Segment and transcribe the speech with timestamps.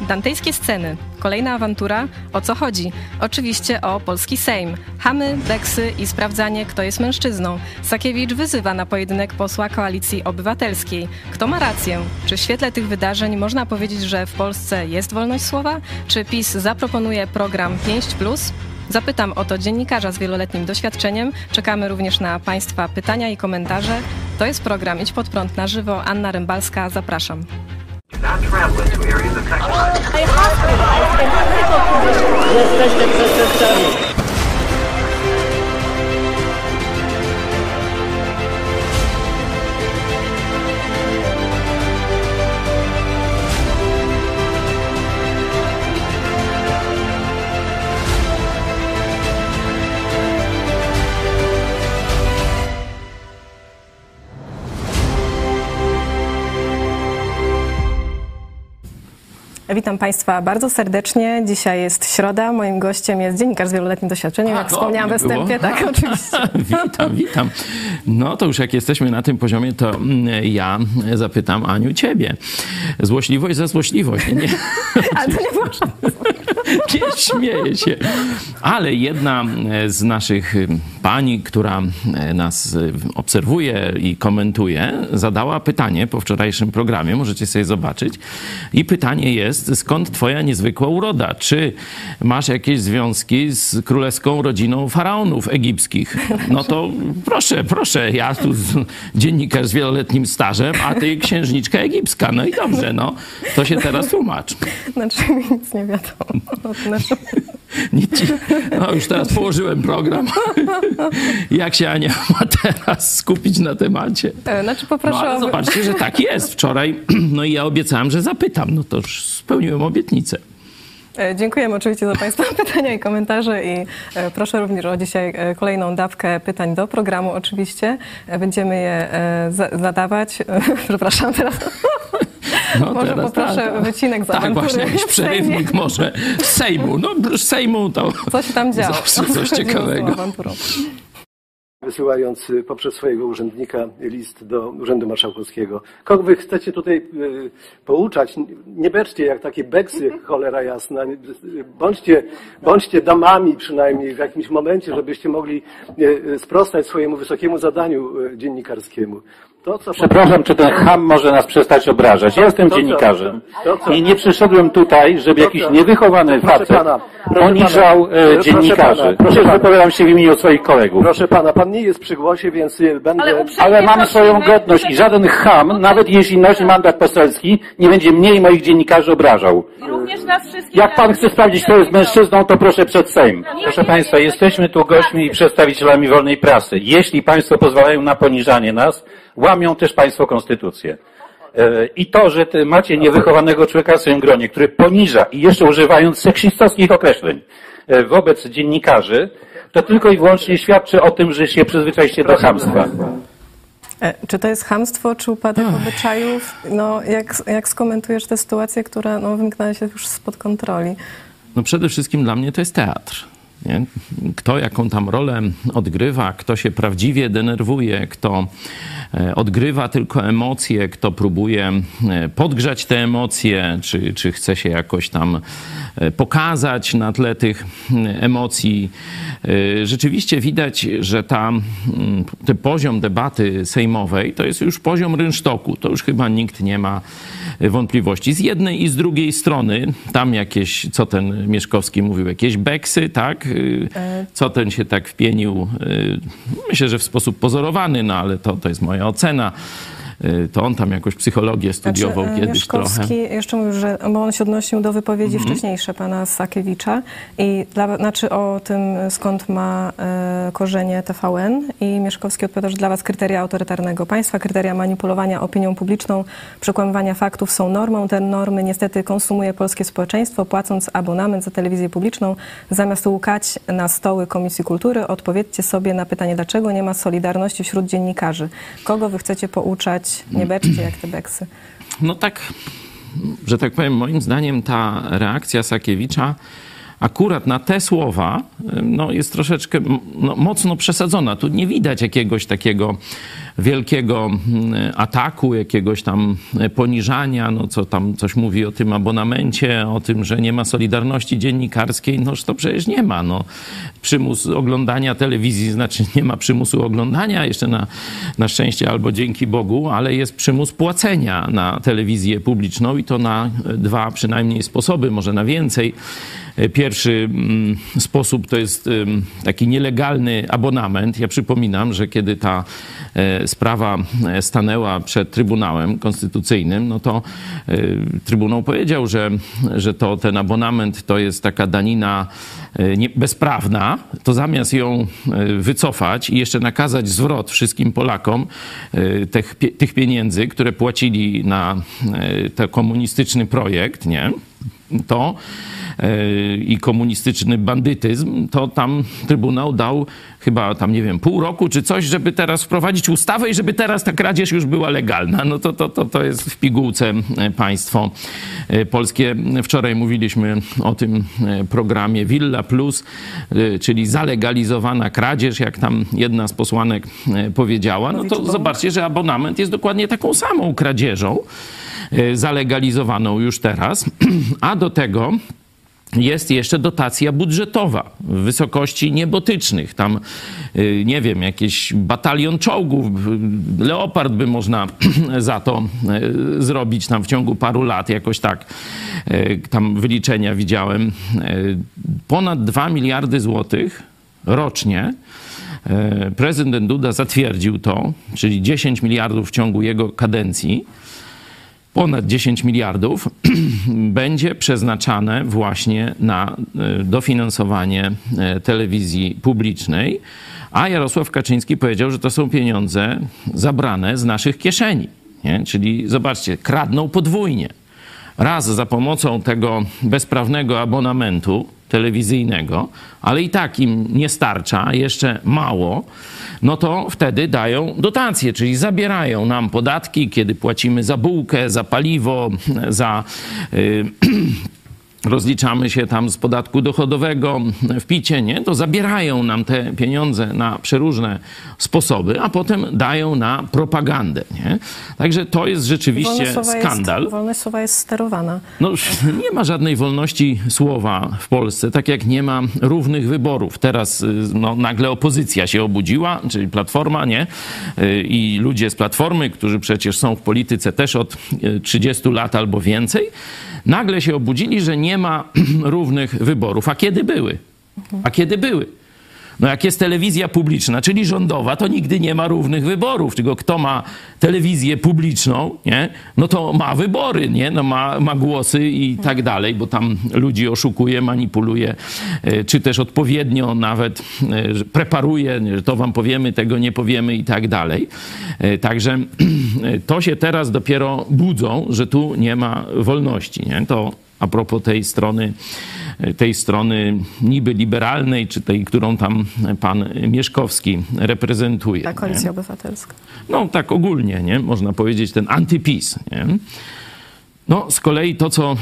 [0.00, 0.96] Dantejskie sceny.
[1.18, 2.08] Kolejna awantura.
[2.32, 2.92] O co chodzi?
[3.20, 4.76] Oczywiście o polski Sejm.
[4.98, 7.58] Hamy, beksy i sprawdzanie, kto jest mężczyzną.
[7.82, 11.08] Sakiewicz wyzywa na pojedynek posła Koalicji Obywatelskiej.
[11.30, 12.00] Kto ma rację?
[12.26, 15.80] Czy w świetle tych wydarzeń można powiedzieć, że w Polsce jest wolność słowa?
[16.08, 18.52] Czy PiS zaproponuje program 5+.
[18.88, 21.32] Zapytam o to dziennikarza z wieloletnim doświadczeniem.
[21.52, 24.00] Czekamy również na Państwa pytania i komentarze.
[24.38, 26.04] To jest program Idź Pod Prąd na żywo.
[26.04, 27.44] Anna Rymbalska, zapraszam.
[32.54, 34.07] Jesteście przestępcami.
[59.74, 61.42] Witam Państwa bardzo serdecznie.
[61.46, 62.52] Dzisiaj jest środa.
[62.52, 65.58] Moim gościem jest dziennikarz z wieloletnim doświadczeniem, A, jak wspomniałam we wstępie.
[65.58, 66.36] Tak, oczywiście.
[66.84, 67.50] witam, witam.
[68.06, 70.78] No to już jak jesteśmy na tym poziomie, to mm, ja
[71.14, 72.36] zapytam Aniu ciebie.
[73.02, 74.26] Złośliwość za złośliwość.
[74.26, 74.48] Nie,
[75.16, 75.66] Ale to nie było
[76.94, 77.96] nie śmieję się.
[78.60, 79.44] Ale jedna
[79.86, 80.54] z naszych
[81.02, 81.82] pani, która
[82.34, 82.78] nas
[83.14, 88.14] obserwuje i komentuje, zadała pytanie po wczorajszym programie, możecie sobie zobaczyć.
[88.72, 91.34] I pytanie jest, skąd twoja niezwykła uroda?
[91.34, 91.72] Czy
[92.22, 96.16] masz jakieś związki z królewską rodziną faraonów egipskich?
[96.48, 96.90] No to
[97.24, 98.48] proszę, proszę, ja tu
[99.14, 102.32] dziennikarz z wieloletnim stażem, a ty księżniczka egipska.
[102.32, 103.14] No i dobrze, no.
[103.56, 104.54] To się teraz tłumacz.
[104.92, 106.57] Znaczy mi nic nie wiadomo.
[106.86, 107.14] Znaczy,
[107.92, 108.26] Nic ci...
[108.78, 110.26] No już teraz położyłem program.
[111.50, 112.08] Jak się Ania
[112.40, 114.32] ma teraz skupić na temacie?
[114.46, 115.40] e, znaczy No poproszę ale o...
[115.40, 116.52] zobaczcie, że tak jest.
[116.52, 117.00] Wczoraj,
[117.36, 118.74] no i ja obiecałem, że zapytam.
[118.74, 120.36] No to już spełniłem obietnicę.
[121.18, 125.96] E, Dziękujemy oczywiście za Państwa pytania i komentarze i e, proszę również o dzisiaj kolejną
[125.96, 127.98] dawkę pytań do programu oczywiście.
[128.38, 129.08] Będziemy je
[129.52, 130.38] za- zadawać.
[130.88, 131.54] Przepraszam teraz.
[132.80, 133.82] No Może teraz poproszę tak, tak.
[133.82, 136.98] wycinek z Tak, właśnie jakiś przerywnik może z Sejmu.
[136.98, 138.94] No z Sejmu to Co się tam działo?
[138.94, 140.14] zawsze coś ciekawego.
[141.82, 145.82] wysyłając y, poprzez swojego urzędnika list do Urzędu Marszałkowskiego.
[146.04, 147.50] Kogo wy chcecie tutaj y,
[147.84, 148.34] pouczać?
[148.66, 151.02] Nie beczcie jak takie beksy, cholera jasna.
[151.78, 152.22] Bądźcie,
[152.62, 155.62] bądźcie damami przynajmniej w jakimś momencie, żebyście mogli
[155.98, 156.02] y,
[156.34, 159.20] y, sprostać swojemu wysokiemu zadaniu y, dziennikarskiemu.
[159.68, 162.36] To, co Przepraszam, czy ten ham może nas przestać obrażać?
[162.36, 163.90] Ja jestem dziennikarzem To co?
[163.90, 166.68] i nie przyszedłem tutaj, żeby jakiś niewychowany facet
[167.34, 169.16] poniżał pana, e, proszę dziennikarzy.
[169.18, 171.02] proszę wypowiadam się w imieniu swoich kolegów.
[171.02, 173.22] Proszę pana, pan nie jest przy głosie, więc będę...
[173.22, 178.12] Ale Ale mam swoją godność i żaden ham, nawet jeśli nosi mandat poselski, nie będzie
[178.12, 179.64] mnie i moich dziennikarzy obrażał.
[179.88, 180.76] Również nas wszystkich...
[180.76, 183.44] Jak pan chce sprawdzić, kto jest mężczyzną, to proszę przed Sejm.
[183.62, 186.78] Proszę Państwa, jesteśmy tu gośćmi i przedstawicielami wolnej prasy.
[186.82, 189.04] Jeśli Państwo pozwalają na poniżanie nas,
[189.38, 190.98] łamią też Państwo konstytucję.
[191.54, 195.64] E, I to, że ty macie niewychowanego człowieka w swoim gronie, który poniża i jeszcze
[195.64, 197.40] używając seksistowskich określeń
[197.86, 199.30] e, wobec dziennikarzy,
[199.72, 202.84] to tylko i wyłącznie świadczy o tym, że się przyzwyczailiście do chamstwa.
[204.02, 206.54] E, Czy to jest hamstwo, czy upadek obyczajów?
[206.70, 210.96] No, jak, jak skomentujesz tę sytuację, która no, wymknęła się już spod kontroli?
[211.56, 213.24] No przede wszystkim dla mnie to jest teatr.
[213.66, 213.86] Nie?
[214.36, 215.42] Kto jaką tam rolę
[215.74, 218.46] odgrywa, kto się prawdziwie denerwuje, kto
[219.14, 221.72] e, odgrywa tylko emocje, kto próbuje
[222.08, 225.40] e, podgrzać te emocje, czy, czy chce się jakoś tam
[225.96, 227.66] e, pokazać na tle tych
[228.20, 228.90] emocji.
[229.84, 231.52] Rzeczywiście widać, że ta,
[232.46, 235.76] ten poziom debaty sejmowej to jest już poziom rynsztoku.
[235.76, 237.00] To już chyba nikt nie ma
[237.60, 238.32] wątpliwości.
[238.32, 243.47] Z jednej i z drugiej strony, tam jakieś, co ten Mieszkowski mówił, jakieś beksy, tak?
[243.56, 243.88] Y,
[244.32, 245.68] Co ten się tak wpienił?
[245.82, 246.20] y,
[246.70, 249.52] Myślę, że w sposób pozorowany, no ale to, to jest moja ocena.
[250.24, 253.14] Y, To on tam jakąś psychologię studiował Znaczy, e, kiedyś Mieszkowski trochę.
[253.14, 255.50] jeszcze mówił, że bo on się odnosił do wypowiedzi Mhm.
[255.50, 257.02] wcześniejsze pana Sakiewicza
[257.38, 258.80] i dla, znaczy o tym,
[259.10, 264.74] skąd ma e, korzenie TVN i Mieszkowski odpowiada, że dla was kryteria autorytarnego państwa, kryteria
[264.74, 266.24] manipulowania opinią publiczną,
[266.60, 268.08] przekłamywania faktów są normą.
[268.08, 272.36] Te normy niestety konsumuje polskie społeczeństwo, płacąc abonament za telewizję publiczną.
[272.70, 277.86] Zamiast łukać na stoły Komisji Kultury, odpowiedzcie sobie na pytanie, dlaczego nie ma solidarności wśród
[277.86, 278.48] dziennikarzy.
[278.84, 280.07] Kogo wy chcecie pouczać?
[280.32, 281.46] Nie beczcie jak te beksy.
[282.00, 282.52] No tak,
[283.46, 286.34] że tak powiem, moim zdaniem ta reakcja Sakiewicza
[287.00, 288.42] akurat na te słowa
[288.82, 289.80] no, jest troszeczkę
[290.14, 291.36] no, mocno przesadzona.
[291.36, 292.96] Tu nie widać jakiegoś takiego
[293.58, 296.36] wielkiego mm, ataku, jakiegoś tam
[296.74, 301.38] poniżania, no co tam coś mówi o tym abonamencie, o tym, że nie ma solidarności
[301.38, 303.22] dziennikarskiej, noż to przecież nie ma.
[303.22, 303.44] No.
[304.02, 307.86] Przymus oglądania telewizji znaczy nie ma przymusu oglądania, jeszcze na,
[308.38, 313.50] na szczęście albo dzięki Bogu, ale jest przymus płacenia na telewizję publiczną i to na
[313.64, 315.94] dwa przynajmniej sposoby, może na więcej.
[316.72, 318.88] Pierwszy mm, sposób to jest
[319.44, 321.20] taki nielegalny abonament.
[321.20, 322.64] Ja przypominam, że kiedy ta
[323.14, 327.22] e, sprawa e, stanęła przed Trybunałem Konstytucyjnym, no to
[327.68, 327.78] e,
[328.24, 329.30] Trybunał powiedział, że,
[329.76, 332.26] że to ten abonament to jest taka danina
[333.16, 335.06] bezprawna, to zamiast ją
[335.58, 338.46] wycofać i jeszcze nakazać zwrot wszystkim Polakom
[339.30, 341.82] tych, tych pieniędzy, które płacili na
[342.54, 344.32] ten komunistyczny projekt, nie?
[345.06, 345.34] To
[346.66, 350.06] i komunistyczny bandytyzm, to tam Trybunał dał
[350.40, 354.04] chyba tam, nie wiem, pół roku czy coś, żeby teraz wprowadzić ustawę i żeby teraz
[354.04, 355.44] ta kradzież już była legalna.
[355.44, 358.10] No to, to, to, to jest w pigułce e, państwo
[358.68, 359.34] e, polskie.
[359.62, 363.04] Wczoraj mówiliśmy o tym e, programie Villa Plus,
[363.80, 367.06] czyli zalegalizowana kradzież, jak tam jedna z posłanek
[367.54, 368.12] powiedziała.
[368.12, 371.38] No to zobaczcie, że abonament jest dokładnie taką samą kradzieżą
[372.34, 374.04] zalegalizowaną już teraz,
[374.60, 375.32] a do tego
[376.16, 379.94] jest jeszcze dotacja budżetowa w wysokości niebotycznych.
[379.94, 380.20] Tam,
[380.76, 383.06] y, nie wiem, jakiś batalion czołgów,
[383.78, 384.86] leopard by można
[385.38, 385.82] za to
[386.58, 388.74] y, zrobić tam w ciągu paru lat, jakoś tak.
[389.70, 391.12] Tam wyliczenia widziałem.
[392.28, 394.02] Ponad 2 miliardy złotych
[394.46, 395.14] rocznie.
[396.36, 400.84] Prezydent Duda zatwierdził to, czyli 10 miliardów w ciągu jego kadencji
[401.98, 403.28] ponad 10 miliardów
[404.20, 410.20] będzie przeznaczane właśnie na e, dofinansowanie e, telewizji publicznej,
[410.72, 413.20] a Jarosław Kaczyński powiedział, że to są pieniądze
[413.54, 415.08] zabrane z naszych kieszeni.
[415.44, 415.64] Nie?
[415.64, 417.68] Czyli zobaczcie, kradną podwójnie.
[418.38, 422.88] Raz za pomocą tego bezprawnego abonamentu telewizyjnego,
[423.22, 426.04] ale i tak im nie starcza, jeszcze mało
[426.62, 432.50] no to wtedy dają dotacje, czyli zabierają nam podatki, kiedy płacimy za bułkę, za paliwo,
[432.88, 433.24] za.
[433.72, 434.04] Yy,
[435.24, 438.60] rozliczamy się tam z podatku dochodowego w picie, nie?
[438.60, 441.38] to zabierają nam te pieniądze na przeróżne
[441.78, 444.44] sposoby, a potem dają na propagandę.
[444.54, 444.78] Nie?
[445.16, 447.22] Także to jest rzeczywiście skandal.
[447.22, 448.60] Jest, wolność słowa jest sterowana.
[448.80, 448.90] No,
[449.42, 453.78] nie ma żadnej wolności słowa w Polsce, tak jak nie ma równych wyborów.
[453.78, 454.24] Teraz
[454.54, 457.46] no, nagle opozycja się obudziła, czyli Platforma, nie?
[458.24, 461.36] I ludzie z Platformy, którzy przecież są w polityce też od
[461.82, 463.30] 30 lat albo więcej,
[463.86, 465.44] nagle się obudzili, że nie ma
[465.82, 466.88] równych wyborów.
[466.88, 467.58] A kiedy były?
[468.24, 468.86] A kiedy były?
[469.60, 473.34] No jak jest telewizja publiczna, czyli rządowa, to nigdy nie ma równych wyborów.
[473.34, 474.02] Tylko kto ma
[474.40, 476.08] telewizję publiczną, nie?
[476.36, 477.70] no to ma wybory, nie?
[477.70, 481.94] No ma, ma głosy i tak dalej, bo tam ludzi oszukuje, manipuluje,
[482.42, 487.44] e, czy też odpowiednio nawet e, preparuje, że to wam powiemy, tego nie powiemy i
[487.44, 488.08] tak dalej.
[488.58, 489.18] E, także
[490.06, 493.68] to się teraz dopiero budzą, że tu nie ma wolności.
[493.68, 493.86] Nie?
[493.86, 495.52] To a propos tej strony
[496.36, 499.44] tej strony niby liberalnej, czy tej, którą tam
[499.80, 502.02] pan Mieszkowski reprezentuje.
[502.02, 502.50] Ta koalicja nie?
[502.50, 503.14] obywatelska.
[503.48, 504.58] No tak ogólnie, nie?
[504.58, 506.46] Można powiedzieć ten antypis, nie?
[507.68, 508.76] No, z kolei to, co,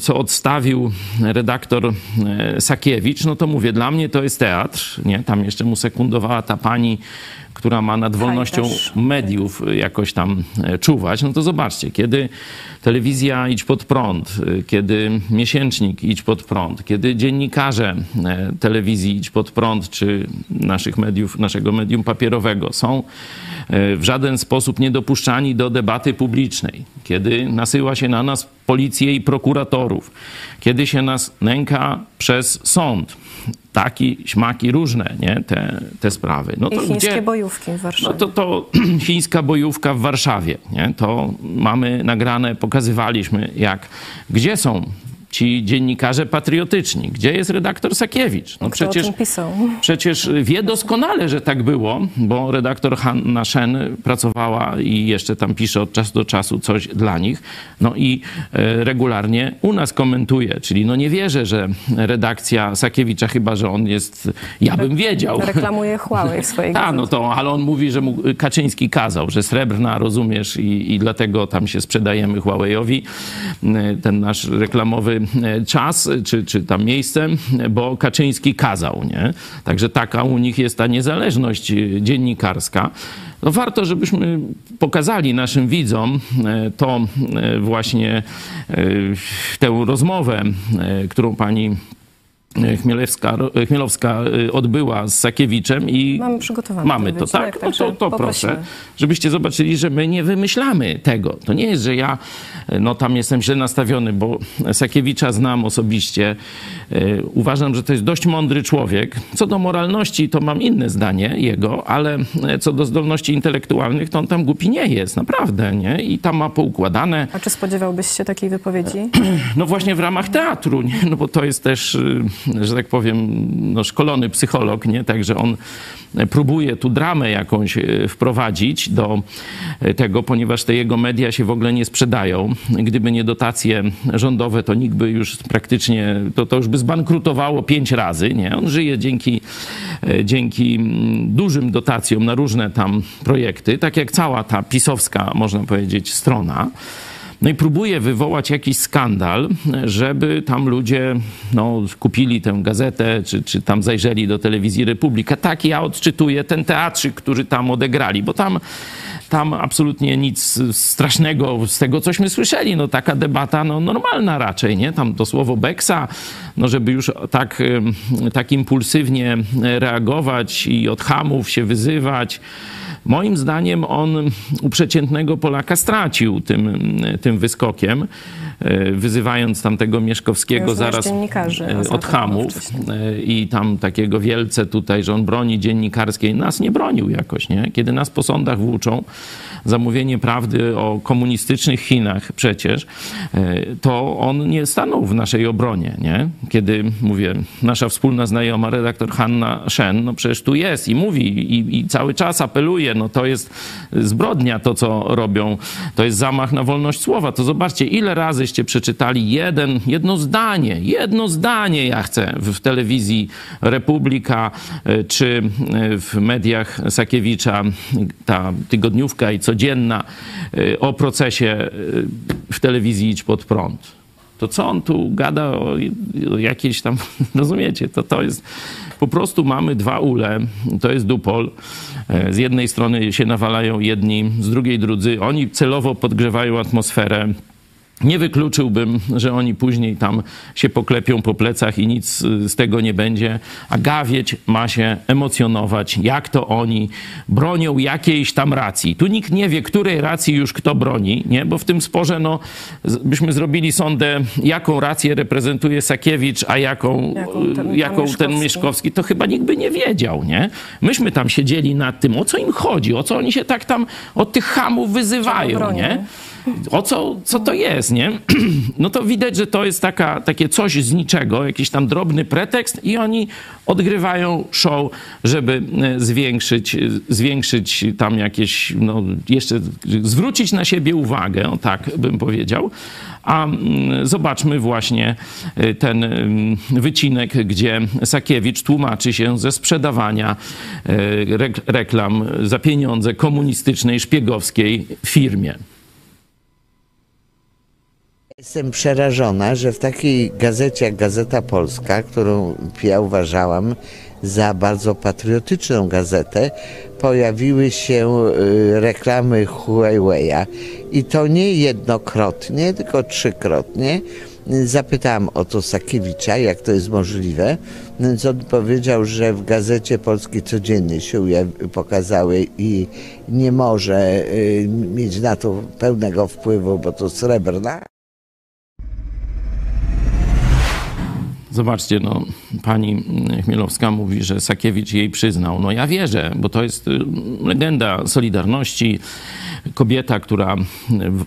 [0.00, 1.92] co odstawił redaktor
[2.26, 5.22] e, Sakiewicz, no to mówię, dla mnie to jest teatr, nie?
[5.22, 6.98] Tam jeszcze mu sekundowała ta pani
[7.56, 8.62] która ma nad wolnością
[8.96, 12.28] mediów jakoś tam e, czuwać, no to zobaczcie, kiedy
[12.82, 17.96] telewizja Idź Pod Prąd, e, kiedy miesięcznik Idź Pod Prąd, kiedy dziennikarze
[18.60, 23.02] telewizji Idź Pod Prąd, czy naszych mediów, naszego medium papierowego są
[23.70, 30.10] w żaden sposób niedopuszczani do debaty publicznej, kiedy nasyła się na nas policję i prokuratorów,
[30.60, 33.16] kiedy się nas nęka przez sąd,
[33.72, 35.42] taki, śmaki, różne, nie?
[35.46, 36.54] Te, te sprawy.
[36.58, 38.12] No to I chińskie gdzie, bojówki w Warszawie.
[38.12, 38.70] No to, to
[39.06, 40.94] chińska bojówka w Warszawie, nie?
[40.96, 43.88] To mamy nagrane, pokazywaliśmy jak,
[44.30, 44.90] gdzie są
[45.36, 47.08] ci dziennikarze patriotyczni.
[47.08, 48.60] Gdzie jest redaktor Sakiewicz?
[48.60, 49.06] No przecież,
[49.80, 55.82] przecież wie doskonale, że tak było, bo redaktor Hanna Shen pracowała i jeszcze tam pisze
[55.82, 57.42] od czasu do czasu coś dla nich.
[57.80, 58.20] No i
[58.52, 63.86] e, regularnie u nas komentuje, czyli no nie wierzę, że redakcja Sakiewicza, chyba że on
[63.86, 65.40] jest, ja bym wiedział.
[65.40, 69.42] Reklamuje Huawei w swojej A, no to, ale on mówi, że mu Kaczyński kazał, że
[69.42, 73.02] srebrna, rozumiesz, i, i dlatego tam się sprzedajemy Huawei'owi.
[73.64, 75.25] E, ten nasz reklamowy
[75.66, 77.28] czas, czy, czy tam miejsce,
[77.70, 79.34] bo Kaczyński kazał, nie?
[79.64, 82.90] Także taka u nich jest ta niezależność dziennikarska.
[83.42, 84.38] No warto, żebyśmy
[84.78, 86.20] pokazali naszym widzom
[86.76, 87.00] to
[87.60, 88.22] właśnie
[89.58, 90.42] tę rozmowę,
[91.08, 91.76] którą pani
[92.82, 93.36] Chmielewska,
[93.68, 97.58] Chmielowska y, odbyła z Sakiewiczem i mamy przygotowany mamy to, tak?
[97.62, 98.62] No to, to proszę,
[98.96, 101.38] żebyście zobaczyli, że my nie wymyślamy tego.
[101.44, 102.18] To nie jest, że ja
[102.72, 104.38] y, no tam jestem źle nastawiony, bo
[104.72, 106.36] Sakiewicza znam osobiście.
[106.92, 109.16] Y, uważam, że to jest dość mądry człowiek.
[109.34, 112.18] Co do moralności, to mam inne zdanie jego, ale
[112.60, 116.02] co do zdolności intelektualnych, to on tam głupi nie jest, naprawdę, nie?
[116.02, 117.26] I tam ma poukładane.
[117.32, 118.98] A czy spodziewałbyś się takiej wypowiedzi?
[119.56, 121.00] No właśnie w ramach teatru, nie?
[121.10, 121.98] No bo to jest też
[122.60, 125.04] że tak powiem, no, szkolony psycholog, nie?
[125.04, 125.56] Także on
[126.30, 129.22] próbuje tu dramę jakąś e, wprowadzić do
[129.80, 132.54] e, tego, ponieważ te jego media się w ogóle nie sprzedają.
[132.70, 133.82] Gdyby nie dotacje
[134.14, 138.56] rządowe, to nikt by już praktycznie, to, to już by zbankrutowało pięć razy, nie?
[138.56, 139.40] On żyje dzięki,
[140.08, 145.60] e, dzięki mm, dużym dotacjom na różne tam projekty, tak jak cała ta pisowska, można
[145.64, 146.70] powiedzieć, strona.
[147.42, 149.48] No i próbuje wywołać jakiś skandal,
[149.84, 151.14] żeby tam ludzie
[151.54, 155.36] no, kupili tę gazetę, czy, czy tam zajrzeli do telewizji Republika.
[155.36, 158.60] Tak ja odczytuję ten teatrzyk, który tam odegrali, bo tam
[159.28, 162.76] tam absolutnie nic strasznego z tego, cośmy słyszeli.
[162.76, 164.92] No taka debata no, normalna raczej, nie?
[164.92, 166.08] Tam to słowo Beksa,
[166.56, 167.62] no żeby już tak,
[168.32, 172.40] tak impulsywnie reagować i od hamów się wyzywać,
[173.06, 174.16] Moim zdaniem on
[174.62, 176.78] u przeciętnego Polaka stracił tym,
[177.20, 178.06] tym wyskokiem,
[178.92, 185.24] wyzywając tamtego Mieszkowskiego zaraz e, od hamów e, i tam takiego wielce tutaj, że on
[185.24, 186.34] broni dziennikarskiej.
[186.34, 187.70] Nas nie bronił jakoś, nie?
[187.72, 189.04] Kiedy nas po sądach włóczą,
[189.64, 192.86] zamówienie prawdy o komunistycznych Chinach przecież,
[193.80, 196.28] to on nie stanął w naszej obronie, nie?
[196.48, 201.78] Kiedy, mówię, nasza wspólna znajoma, redaktor Hanna Shen, no przecież tu jest i mówi i,
[201.78, 203.54] i cały czas apeluje, no to jest
[203.92, 205.56] zbrodnia to, co robią.
[205.94, 207.32] To jest zamach na wolność słowa.
[207.32, 208.14] To zobaczcie, ile
[208.46, 213.28] razyście przeczytali jeden, jedno zdanie, jedno zdanie ja chcę w telewizji
[213.60, 214.50] Republika
[214.84, 215.42] e, czy
[215.74, 217.62] e, w mediach Sakiewicza,
[218.24, 220.04] ta tygodniówka i codzienna
[220.54, 221.70] e, o procesie
[222.52, 223.96] w telewizji Idź Pod Prąd.
[224.38, 225.76] To co on tu gada o,
[226.38, 226.96] jakieś tam,
[227.34, 228.42] rozumiecie, to to jest,
[229.00, 230.38] po prostu mamy dwa ule,
[230.80, 231.50] to jest dupol,
[232.30, 237.34] z jednej strony się nawalają jedni, z drugiej drudzy, oni celowo podgrzewają atmosferę,
[238.00, 240.22] nie wykluczyłbym, że oni później tam
[240.54, 243.38] się poklepią po plecach i nic z tego nie będzie,
[243.68, 246.88] a gawieć ma się emocjonować, jak to oni
[247.28, 248.96] bronią jakiejś tam racji.
[248.96, 251.44] Tu nikt nie wie, której racji już kto broni, nie?
[251.44, 252.38] bo w tym sporze no,
[253.04, 258.24] byśmy zrobili sądę, jaką rację reprezentuje Sakiewicz, a jaką, jaką, ten, jaką Mieszkowski.
[258.24, 260.24] ten Mieszkowski, to chyba nikt by nie wiedział.
[260.24, 260.50] Nie?
[260.80, 263.86] Myśmy tam siedzieli nad tym, o co im chodzi, o co oni się tak tam
[264.14, 265.72] od tych hamów wyzywają.
[265.72, 266.04] Nie?
[266.70, 268.12] O co, co to jest, nie?
[268.78, 272.84] No to widać, że to jest taka, takie coś z niczego, jakiś tam drobny pretekst
[272.84, 273.28] i oni
[273.66, 274.90] odgrywają show,
[275.24, 276.76] żeby e, zwiększyć,
[277.08, 279.60] zwiększyć tam jakieś, no jeszcze
[280.02, 282.70] zwrócić na siebie uwagę, tak bym powiedział.
[283.22, 285.16] A mm, zobaczmy właśnie
[285.56, 286.06] e, ten
[286.70, 290.36] wycinek, gdzie Sakiewicz tłumaczy się ze sprzedawania
[290.86, 290.96] e,
[291.66, 295.54] reklam za pieniądze komunistycznej, szpiegowskiej firmie.
[298.46, 303.74] Jestem przerażona, że w takiej gazecie jak Gazeta Polska, którą ja uważałam
[304.22, 306.50] za bardzo patriotyczną gazetę,
[306.98, 310.46] pojawiły się y, reklamy Huawei'a
[310.92, 314.00] i to nie jednokrotnie, tylko trzykrotnie.
[314.64, 317.56] Zapytałam o to Sakiewicza, jak to jest możliwe.
[318.00, 321.26] Więc on powiedział, że w Gazecie Polskiej codziennie się
[321.72, 322.86] pokazały i
[323.28, 327.95] nie może y, mieć na to pełnego wpływu, bo to srebrna.
[331.56, 332.24] Zobaczcie, no,
[332.62, 333.04] pani
[333.44, 335.60] Chmielowska mówi, że Sakiewicz jej przyznał.
[335.60, 336.98] No ja wierzę, bo to jest y,
[337.44, 338.98] legenda Solidarności.
[339.74, 340.56] Kobieta, która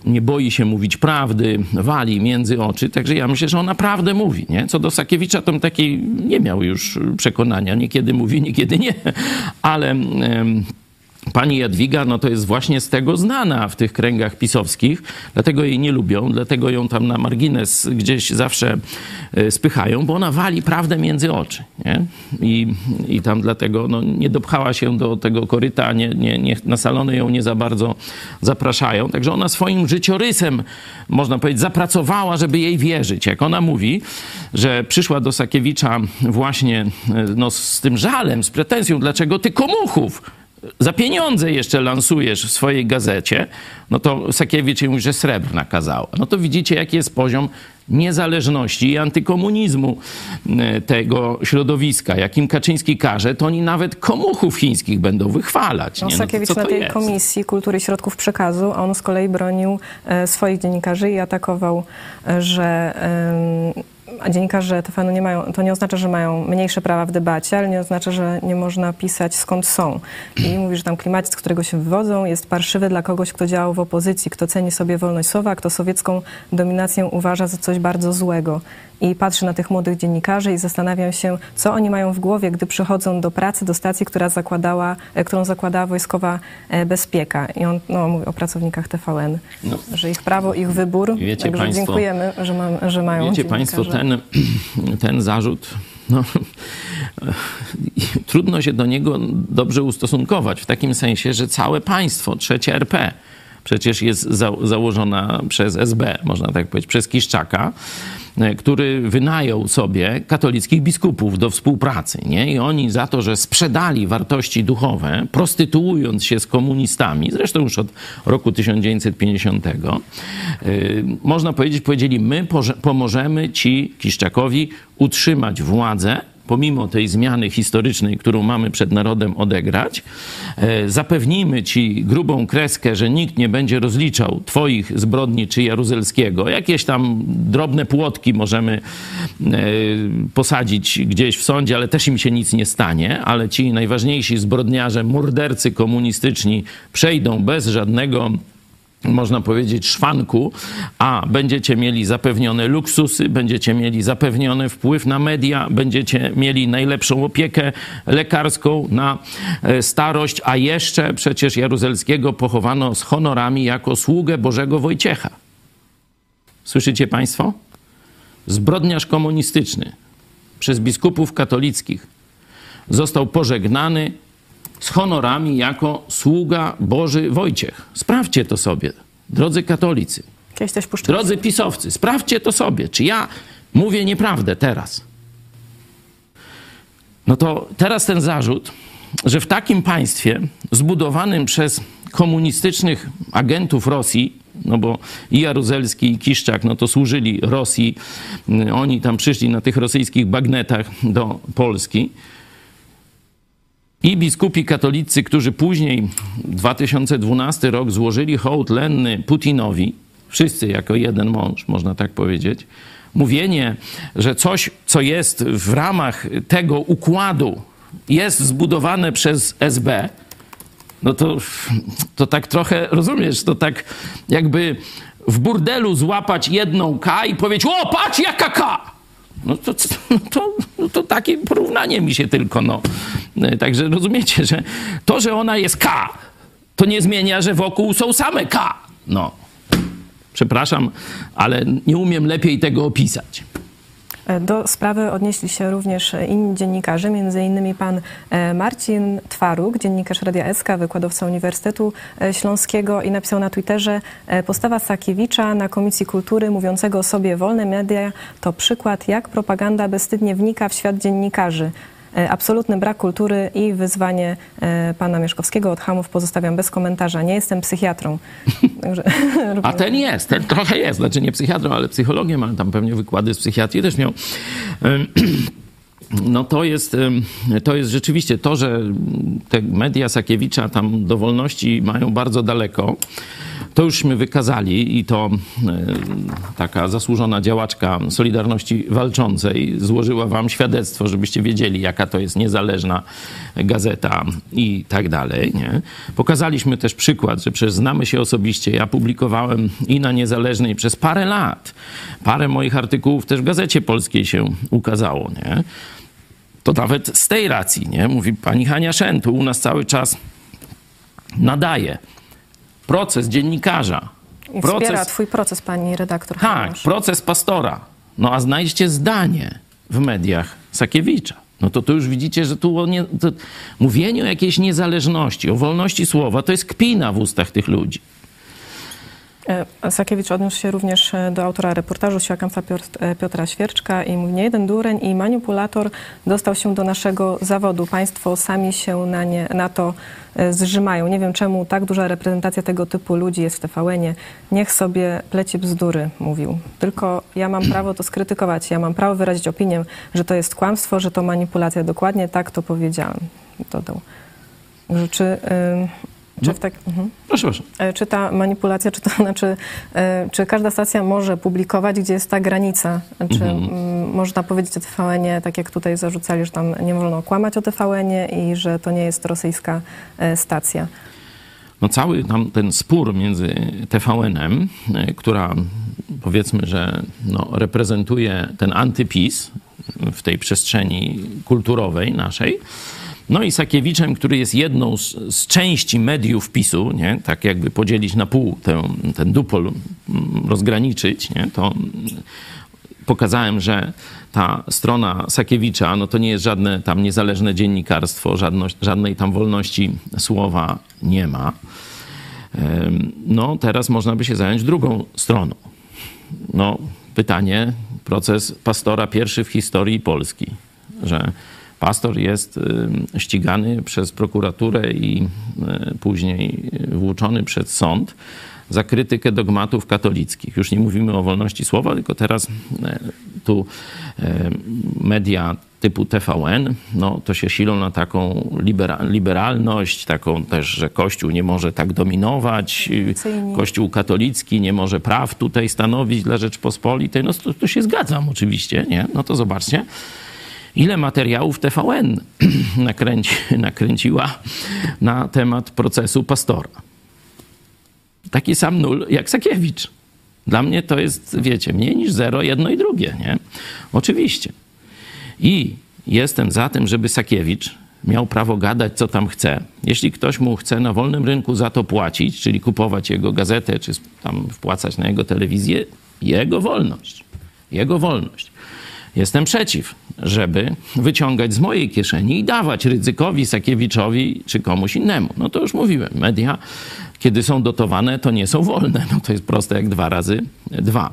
[0.04, 2.88] nie boi się mówić prawdy, wali między oczy.
[2.88, 4.46] Także ja myślę, że ona prawdę mówi.
[4.48, 4.66] Nie?
[4.66, 7.74] Co do Sakiewicza, to takiej nie miał już przekonania.
[7.74, 8.94] Niekiedy mówi, niekiedy nie.
[9.62, 9.96] Ale
[11.32, 15.02] pani Jadwiga, no to jest właśnie z tego znana w tych kręgach pisowskich,
[15.34, 18.76] dlatego jej nie lubią, dlatego ją tam na margines gdzieś zawsze
[19.34, 21.64] e, spychają, bo ona wali prawdę między oczy.
[21.84, 22.04] Nie?
[22.40, 22.74] I,
[23.08, 27.16] I tam dlatego no, nie dopchała się do tego koryta, nie, nie, nie, na salony
[27.16, 27.94] ją nie za bardzo
[28.40, 29.08] zapraszają.
[29.08, 30.62] Także ona swoim życiorysem,
[31.08, 33.26] można powiedzieć, zapracowała, żeby jej wierzyć.
[33.26, 34.02] Jak ona mówi,
[34.54, 36.80] że przyszła do Sakiewicza właśnie
[37.14, 40.22] e, no, z tym żalem, z pretensją, dlaczego ty komuchów
[40.78, 43.46] za pieniądze jeszcze lansujesz w swojej gazecie,
[43.90, 46.06] no to Sakiewicz mówi, że srebrna kazała.
[46.18, 47.48] No to widzicie, jaki jest poziom
[47.88, 49.98] niezależności i antykomunizmu
[50.58, 52.16] e, tego środowiska.
[52.16, 56.00] Jakim Kaczyński każe, to oni nawet komuchów chińskich będą wychwalać.
[56.00, 56.08] No?
[56.10, 56.92] No Sakiewicz co na tej jest?
[56.92, 61.84] Komisji Kultury i Środków Przekazu, on z kolei bronił e, swoich dziennikarzy i atakował,
[62.26, 62.94] e, że
[64.20, 67.68] a dziennikarze TVN nie mają, to nie oznacza, że mają mniejsze prawa w debacie, ale
[67.68, 70.00] nie oznacza, że nie można pisać skąd są.
[70.36, 73.74] I mówi, że tam klimat, z którego się wywodzą, jest parszywy dla kogoś, kto działał
[73.74, 78.60] w opozycji, kto ceni sobie wolność słowa, kto sowiecką dominację uważa za coś bardzo złego.
[79.00, 82.66] I patrzy na tych młodych dziennikarzy i zastanawiam się, co oni mają w głowie, gdy
[82.66, 86.38] przychodzą do pracy, do stacji, która zakładała, e, którą zakładała wojskowa
[86.68, 87.46] e, bezpieka.
[87.46, 89.78] I on no, mówi o pracownikach TVN, No.
[89.94, 91.16] że ich prawo, ich wybór.
[91.16, 94.20] Wiecie Także państwo- dziękujemy, że, mam, że mają Wiecie Państwo, ten,
[95.00, 95.70] ten zarzut,
[96.10, 96.24] no,
[98.26, 99.18] trudno się do niego
[99.50, 103.12] dobrze ustosunkować, w takim sensie, że całe państwo, trzecie RP,
[103.70, 107.72] przecież jest za, założona przez SB, można tak powiedzieć, przez Kiszczaka,
[108.38, 112.18] e, który wynajął sobie katolickich biskupów do współpracy.
[112.26, 112.52] Nie?
[112.52, 117.86] I oni za to, że sprzedali wartości duchowe, prostytuując się z komunistami, zresztą już od
[118.26, 122.46] roku 1950, yy, można powiedzieć, powiedzieli, my
[122.82, 130.02] pomożemy ci, Kiszczakowi, utrzymać władzę, pomimo tej zmiany historycznej, którą mamy przed narodem odegrać,
[130.56, 136.48] e, zapewnimy ci grubą kreskę, że nikt nie będzie rozliczał twoich zbrodni czy Jaruzelskiego.
[136.48, 139.52] Jakieś tam drobne płotki możemy e,
[140.34, 145.04] posadzić gdzieś w sądzie, ale też im się nic nie stanie, ale ci najważniejsi zbrodniarze,
[145.04, 148.30] mordercy komunistyczni przejdą bez żadnego
[149.04, 150.52] można powiedzieć, szwanku,
[150.98, 157.72] a będziecie mieli zapewnione luksusy, będziecie mieli zapewniony wpływ na media, będziecie mieli najlepszą opiekę
[158.06, 159.18] lekarską na
[159.62, 165.30] e, starość, a jeszcze przecież Jaruzelskiego pochowano z honorami jako sługę Bożego Wojciecha.
[166.64, 167.52] Słyszycie Państwo?
[168.46, 169.92] Zbrodniarz komunistyczny
[170.58, 172.06] przez biskupów katolickich
[172.90, 174.12] został pożegnany
[174.80, 177.82] z honorami jako sługa Boży Wojciech.
[177.94, 178.92] Sprawdźcie to sobie,
[179.28, 180.22] drodzy katolicy,
[181.06, 183.28] drodzy pisowcy, sprawdźcie to sobie, czy ja
[183.74, 185.04] mówię nieprawdę teraz.
[187.26, 188.72] No to teraz ten zarzut,
[189.24, 190.40] że w takim państwie
[190.72, 194.32] zbudowanym przez komunistycznych agentów Rosji,
[194.64, 194.98] no bo
[195.30, 197.94] i Jaruzelski, i Kiszczak, no to służyli Rosji,
[198.72, 202.10] oni tam przyszli na tych rosyjskich bagnetach do Polski,
[204.02, 206.08] i biskupi katolicy, którzy później,
[206.44, 209.94] 2012 rok, złożyli hołd lenny Putinowi,
[210.28, 212.66] wszyscy jako jeden mąż, można tak powiedzieć,
[213.14, 213.76] mówienie,
[214.16, 217.62] że coś, co jest w ramach tego układu,
[218.08, 220.08] jest zbudowane przez SB,
[221.02, 221.36] no to,
[222.16, 223.84] to tak trochę, rozumiesz, to tak
[224.28, 224.76] jakby
[225.28, 228.90] w burdelu złapać jedną K i powiedzieć, o patrz jaka K!
[229.44, 229.74] No to,
[230.10, 232.82] no to, no to takie porównanie mi się tylko, no.
[233.58, 234.62] Także rozumiecie, że
[235.04, 236.08] to, że ona jest K,
[236.76, 238.74] to nie zmienia, że wokół są same K.
[239.06, 239.30] No.
[240.32, 240.90] Przepraszam,
[241.34, 243.44] ale nie umiem lepiej tego opisać.
[244.40, 250.68] Do sprawy odnieśli się również inni dziennikarze, innymi pan e, Marcin Twaruk, dziennikarz Radia SK,
[250.78, 256.98] wykładowca Uniwersytetu e, Śląskiego i napisał na Twitterze e, postawa Sakiewicza na Komisji Kultury mówiącego
[256.98, 261.70] o sobie wolne media to przykład jak propaganda bezstydnie wnika w świat dziennikarzy.
[262.16, 267.22] E, Absolutny brak kultury i wyzwanie e, pana Mieszkowskiego od hamów pozostawiam bez komentarza.
[267.22, 268.18] Nie jestem psychiatrą.
[269.62, 273.34] A ten jest, ten trochę jest, znaczy nie psychiatrą, ale psychologiem, ale tam pewnie wykłady
[273.34, 274.12] z psychiatrii też miał.
[276.12, 276.96] No to jest,
[277.64, 278.80] to jest rzeczywiście to, że
[279.48, 282.96] te media Sakiewicza tam do wolności mają bardzo daleko.
[283.74, 285.30] To jużśmy wykazali i to
[286.56, 293.02] taka zasłużona działaczka Solidarności Walczącej złożyła wam świadectwo, żebyście wiedzieli, jaka to jest niezależna
[293.56, 295.52] gazeta i tak dalej.
[295.54, 295.80] Nie?
[296.16, 298.70] Pokazaliśmy też przykład, że przecież znamy się osobiście.
[298.70, 301.74] Ja publikowałem i na Niezależnej przez parę lat.
[302.24, 305.30] Parę moich artykułów też w Gazecie Polskiej się ukazało.
[305.30, 305.64] Nie?
[306.62, 308.08] To nawet z tej racji, nie?
[308.08, 310.16] Mówi pani Hania Szentu, u nas cały czas
[311.36, 311.98] nadaje
[312.86, 314.08] proces dziennikarza,
[314.54, 316.38] I proces, wspiera twój proces, pani redaktor.
[316.38, 316.82] tak, Hanusz.
[316.82, 317.80] proces pastora,
[318.18, 319.58] no a znajdźcie zdanie
[319.90, 321.34] w mediach Sakiewicza.
[321.60, 323.28] No to tu już widzicie, że tu o nie, to
[323.80, 328.00] mówienie o jakiejś niezależności, o wolności słowa, to jest kpina w ustach tych ludzi.
[329.48, 334.16] E, Sakiewicz odniósł się również e, do autora reportażu Siłakamfa Piotr- e, Piotra Świerczka i
[334.16, 335.90] mówi, nie jeden dureń i manipulator
[336.26, 337.86] dostał się do naszego zawodu.
[337.86, 339.94] Państwo sami się na, nie, na to
[340.50, 341.08] zrzymają.
[341.08, 344.14] Nie wiem czemu tak duża reprezentacja tego typu ludzi jest w TVN-ie.
[344.52, 346.58] Niech sobie plecie bzdury, mówił.
[346.78, 348.70] Tylko ja mam prawo to skrytykować.
[348.70, 351.84] Ja mam prawo wyrazić opinię, że to jest kłamstwo, że to manipulacja.
[351.84, 353.18] Dokładnie tak to powiedziałem,
[353.70, 354.00] dodał.
[355.10, 355.38] Czy,
[356.44, 356.74] czy w tak...
[356.88, 357.10] Mhm.
[357.28, 357.62] Proszę, proszę.
[357.78, 359.56] E, Czy ta manipulacja, czy to znaczy,
[359.94, 363.00] e, czy każda stacja może publikować, gdzie jest ta granica?
[363.18, 363.64] Czy Mhm.
[363.64, 367.62] mm, można powiedzieć o TVN-ie, tak jak tutaj zarzucali, że tam nie wolno kłamać o
[367.62, 369.80] TVN-ie i że to nie jest rosyjska
[370.18, 370.86] e, stacja?
[371.82, 373.54] no cały tam ten spór między
[373.88, 374.68] TVN-em,
[375.16, 375.54] która
[376.22, 379.50] powiedzmy, że no, reprezentuje ten antypis
[380.12, 382.58] w tej przestrzeni kulturowej naszej,
[383.30, 387.20] no i Sakiewiczem, który jest jedną z, z części mediów PiSu, nie?
[387.24, 388.82] tak jakby podzielić na pół tę,
[389.14, 389.72] ten dupol,
[390.48, 391.50] rozgraniczyć, nie?
[391.52, 391.74] to
[393.06, 393.92] pokazałem, że
[394.32, 399.90] ta strona Sakiewicza, no to nie jest żadne tam niezależne dziennikarstwo, żadno, żadnej tam wolności
[400.18, 401.52] słowa nie ma.
[403.26, 405.54] No teraz można by się zająć drugą stroną.
[406.54, 406.78] No
[407.14, 407.72] pytanie,
[408.04, 410.46] proces pastora pierwszy w historii Polski,
[411.02, 411.32] że
[411.80, 418.14] pastor jest ym, ścigany przez prokuraturę i y, później włóczony przed sąd
[418.70, 420.56] za krytykę dogmatów katolickich.
[420.56, 422.46] Już nie mówimy o wolności słowa, tylko teraz
[422.82, 422.98] e,
[423.44, 423.66] tu
[425.00, 431.30] media typu TVN, no to się silą na taką libera, liberalność, taką też, że Kościół
[431.30, 433.14] nie może tak dominować, y.
[433.56, 437.24] Kościół katolicki nie może praw tutaj stanowić dla Rzeczpospolitej.
[437.24, 439.06] No to, to się zgadzam oczywiście, nie?
[439.14, 439.84] No to zobaczcie,
[440.76, 442.20] ile materiałów TVN
[442.76, 444.38] nakręci, nakręciła
[445.00, 446.90] na temat procesu pastora
[448.30, 449.90] taki sam nul jak Sakiewicz.
[450.46, 453.38] Dla mnie to jest, wiecie, mniej niż zero, jedno i drugie, nie?
[453.92, 454.52] Oczywiście.
[455.40, 455.74] I
[456.06, 459.62] jestem za tym, żeby Sakiewicz miał prawo gadać, co tam chce.
[459.84, 463.92] Jeśli ktoś mu chce na wolnym rynku za to płacić, czyli kupować jego gazetę, czy
[464.22, 465.84] tam wpłacać na jego telewizję,
[466.22, 467.24] jego wolność.
[467.72, 468.49] Jego wolność.
[469.16, 475.28] Jestem przeciw, żeby wyciągać z mojej kieszeni i dawać Rydzykowi, Sakiewiczowi czy komuś innemu.
[475.36, 476.58] No to już mówiłem, media,
[477.18, 479.06] kiedy są dotowane, to nie są wolne.
[479.12, 481.12] No to jest proste jak dwa razy dwa.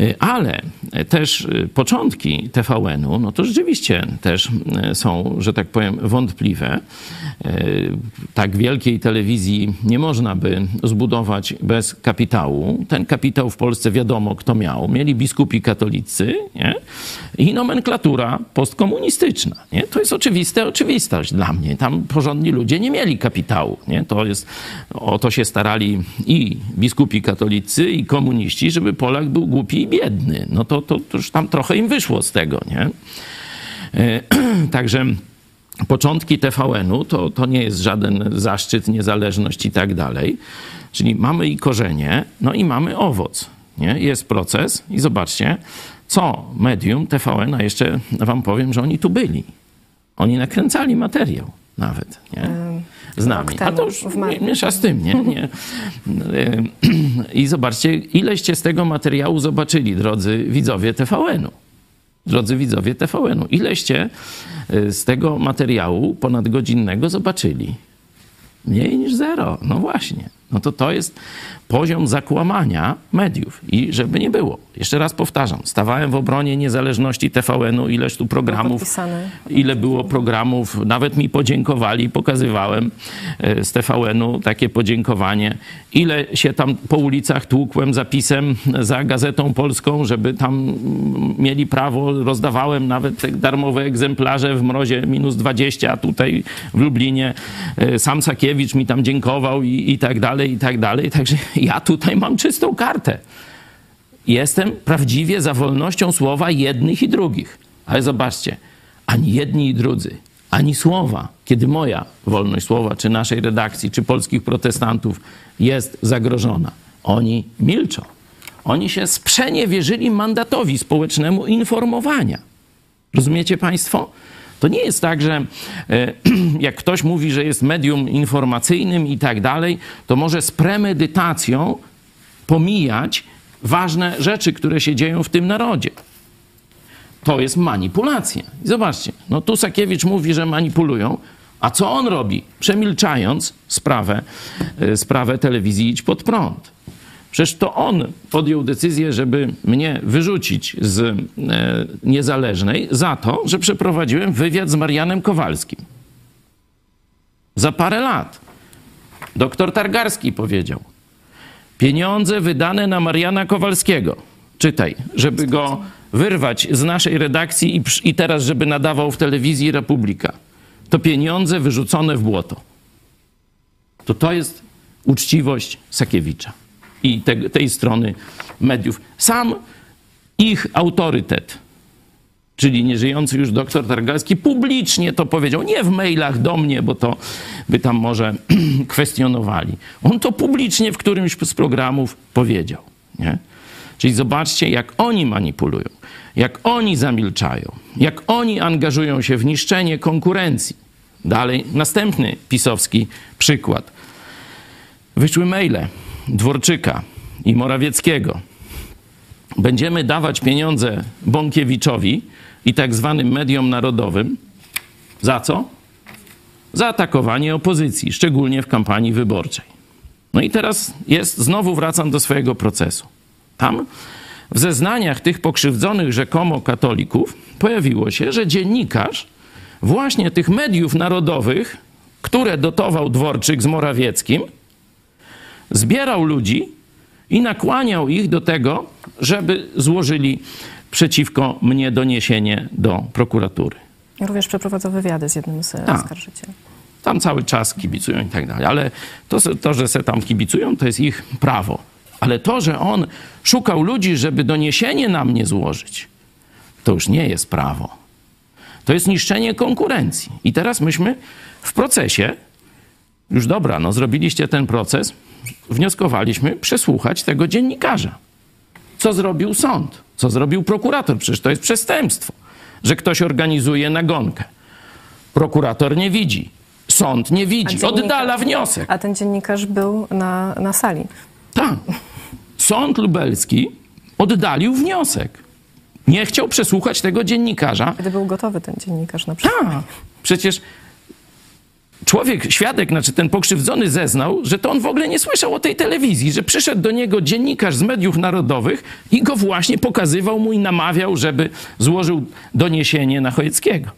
[0.00, 0.62] Y, Ale
[1.08, 4.50] też y, początki TVN-u, no to rzeczywiście też
[4.90, 6.80] y, są, że tak powiem, wątpliwe.
[8.34, 12.84] Tak wielkiej telewizji nie można by zbudować bez kapitału.
[12.88, 14.88] Ten kapitał w Polsce wiadomo, kto miał.
[14.88, 16.74] Mieli biskupi katolicy nie?
[17.38, 19.56] i nomenklatura postkomunistyczna.
[19.72, 19.82] Nie?
[19.82, 21.76] To jest oczywiste, oczywistość dla mnie.
[21.76, 23.78] Tam porządni ludzie nie mieli kapitału.
[23.88, 24.04] Nie?
[24.04, 24.46] To jest,
[24.94, 30.46] o to się starali i biskupi katolicy, i komuniści, żeby Polak był głupi biedny.
[30.50, 32.60] No to, to, to już tam trochę im wyszło z tego.
[32.70, 32.90] Nie?
[33.94, 34.22] E,
[34.70, 35.04] Także
[35.88, 40.38] początki TVN-u to, to nie jest żaden zaszczyt, niezależność i tak dalej.
[40.92, 43.50] Czyli mamy i korzenie, no i mamy owoc.
[43.78, 43.98] Nie?
[43.98, 45.56] Jest proces i zobaczcie,
[46.08, 49.44] co medium TVN, a jeszcze wam powiem, że oni tu byli.
[50.16, 52.50] Oni nakręcali materiał nawet, nie?
[53.18, 53.48] Z nami.
[53.60, 54.04] A to temu już
[54.40, 55.14] miesza z tym, nie?
[55.34, 55.48] nie.
[57.32, 61.50] I zobaczcie, ileście z tego materiału zobaczyli, drodzy widzowie TVN-u
[62.28, 63.46] drodzy widzowie TVN-u.
[63.46, 64.10] Ileście
[64.74, 67.74] y, z tego materiału ponadgodzinnego zobaczyli?
[68.64, 69.58] Mniej niż zero.
[69.62, 70.30] No właśnie.
[70.52, 71.20] No to to jest
[71.68, 73.60] poziom zakłamania mediów.
[73.72, 78.96] I żeby nie było, jeszcze raz powtarzam, stawałem w obronie niezależności TVN-u, ileż tu programów,
[79.50, 82.90] ile było programów, nawet mi podziękowali, pokazywałem
[83.38, 85.56] e, z TVN-u takie podziękowanie,
[85.92, 92.24] ile się tam po ulicach tłukłem zapisem za Gazetą Polską, żeby tam mm, mieli prawo,
[92.24, 97.34] rozdawałem nawet te darmowe egzemplarze w mrozie minus 20, a tutaj w Lublinie
[97.76, 101.10] e, sam Sakiewicz mi tam dziękował i, i tak dalej, i tak dalej.
[101.10, 103.18] Także ja tutaj mam czystą kartę.
[104.26, 107.58] Jestem prawdziwie za wolnością słowa jednych i drugich.
[107.86, 108.56] Ale zobaczcie,
[109.06, 110.16] ani jedni i drudzy,
[110.50, 115.20] ani słowa, kiedy moja wolność słowa, czy naszej redakcji, czy polskich protestantów
[115.60, 116.72] jest zagrożona,
[117.02, 118.02] oni milczą.
[118.64, 122.38] Oni się sprzeniewierzyli mandatowi społecznemu informowania.
[123.14, 124.10] Rozumiecie Państwo?
[124.60, 125.44] To nie jest tak, że
[125.90, 126.12] e,
[126.60, 131.78] jak ktoś mówi, że jest medium informacyjnym i tak dalej, to może z premedytacją
[132.46, 133.24] pomijać
[133.62, 135.90] ważne rzeczy, które się dzieją w tym narodzie.
[137.24, 138.42] To jest manipulacja.
[138.64, 141.18] I zobaczcie, no tu Sakiewicz mówi, że manipulują,
[141.60, 142.44] a co on robi?
[142.60, 144.22] Przemilczając sprawę,
[144.80, 146.77] e, sprawę telewizji Idź Pod Prąd.
[147.30, 151.14] Przecież to on podjął decyzję, żeby mnie wyrzucić z e,
[152.02, 155.78] niezależnej za to, że przeprowadziłem wywiad z Marianem Kowalskim.
[157.56, 158.40] Za parę lat.
[159.36, 160.80] Doktor Targarski powiedział:
[161.78, 164.16] Pieniądze wydane na Mariana Kowalskiego.
[164.58, 165.80] Czytaj, żeby go
[166.12, 170.32] wyrwać z naszej redakcji i, i teraz, żeby nadawał w telewizji Republika.
[170.90, 172.60] To pieniądze wyrzucone w błoto.
[174.04, 174.62] To to jest
[175.04, 176.52] uczciwość Sakiewicza
[177.02, 178.14] i te, tej strony
[178.60, 179.00] mediów.
[179.18, 179.54] Sam
[180.38, 181.58] ich autorytet,
[182.56, 185.62] czyli nieżyjący już doktor Targalski, publicznie to powiedział.
[185.62, 187.16] Nie w mailach do mnie, bo to
[187.68, 188.34] by tam może
[188.88, 189.72] kwestionowali.
[190.02, 192.82] On to publicznie w którymś z programów powiedział.
[193.18, 193.38] Nie?
[193.98, 195.88] Czyli zobaczcie, jak oni manipulują,
[196.36, 200.76] jak oni zamilczają, jak oni angażują się w niszczenie konkurencji.
[201.24, 203.06] Dalej, następny pisowski
[203.38, 203.90] przykład.
[205.16, 205.88] Wyszły maile
[206.28, 207.02] Dworczyka
[207.44, 208.40] i Morawieckiego.
[209.56, 212.22] Będziemy dawać pieniądze Bąkiewiczowi
[212.64, 214.36] i tak zwanym mediom narodowym.
[215.20, 215.64] Za co?
[216.72, 219.64] Za atakowanie opozycji, szczególnie w kampanii wyborczej.
[220.34, 223.06] No i teraz jest, znowu wracam do swojego procesu.
[223.56, 223.86] Tam
[224.50, 229.26] w zeznaniach tych pokrzywdzonych rzekomo katolików pojawiło się, że dziennikarz
[229.82, 231.76] właśnie tych mediów narodowych,
[232.22, 234.42] które dotował Dworczyk z Morawieckim,
[235.70, 236.68] zbierał ludzi
[237.30, 238.86] i nakłaniał ich do tego,
[239.20, 240.42] żeby złożyli
[240.90, 243.76] przeciwko mnie doniesienie do prokuratury.
[244.20, 245.88] Również przeprowadzał wywiady z jednym z Tak.
[245.88, 246.52] oskarżycieli.
[247.02, 248.64] Tam cały czas kibicują i tak dalej.
[248.66, 248.90] Ale
[249.28, 251.78] to, to, że se tam kibicują, to jest ich prawo.
[252.20, 253.06] Ale to, że on
[253.42, 256.08] szukał ludzi, żeby doniesienie na mnie złożyć,
[256.84, 257.88] to już nie jest prawo.
[258.84, 260.32] To jest niszczenie konkurencji.
[260.44, 261.14] I teraz myśmy
[261.62, 262.34] w procesie,
[263.30, 265.12] już dobra, no zrobiliście ten proces,
[265.70, 268.18] wnioskowaliśmy przesłuchać tego dziennikarza.
[268.98, 270.02] Co zrobił sąd?
[270.16, 271.18] Co zrobił prokurator?
[271.18, 272.32] Przecież to jest przestępstwo,
[272.84, 274.44] że ktoś organizuje nagonkę.
[275.34, 276.50] Prokurator nie widzi,
[276.88, 278.84] sąd nie widzi, oddala wniosek.
[278.88, 281.04] A ten dziennikarz był na, na sali.
[281.54, 281.78] Tak.
[282.56, 283.70] Sąd lubelski
[284.18, 285.38] oddalił wniosek.
[286.08, 287.94] Nie chciał przesłuchać tego dziennikarza.
[287.96, 289.60] Kiedy był gotowy ten dziennikarz na przykład.
[289.62, 289.82] Tak.
[290.22, 290.60] Przecież
[292.04, 295.76] człowiek, świadek, znaczy ten pokrzywdzony zeznał, że to on w ogóle nie słyszał o tej
[295.76, 300.58] telewizji, że przyszedł do niego dziennikarz z mediów narodowych i go właśnie pokazywał mu i
[300.58, 303.90] namawiał, żeby złożył doniesienie na Chojeckiego.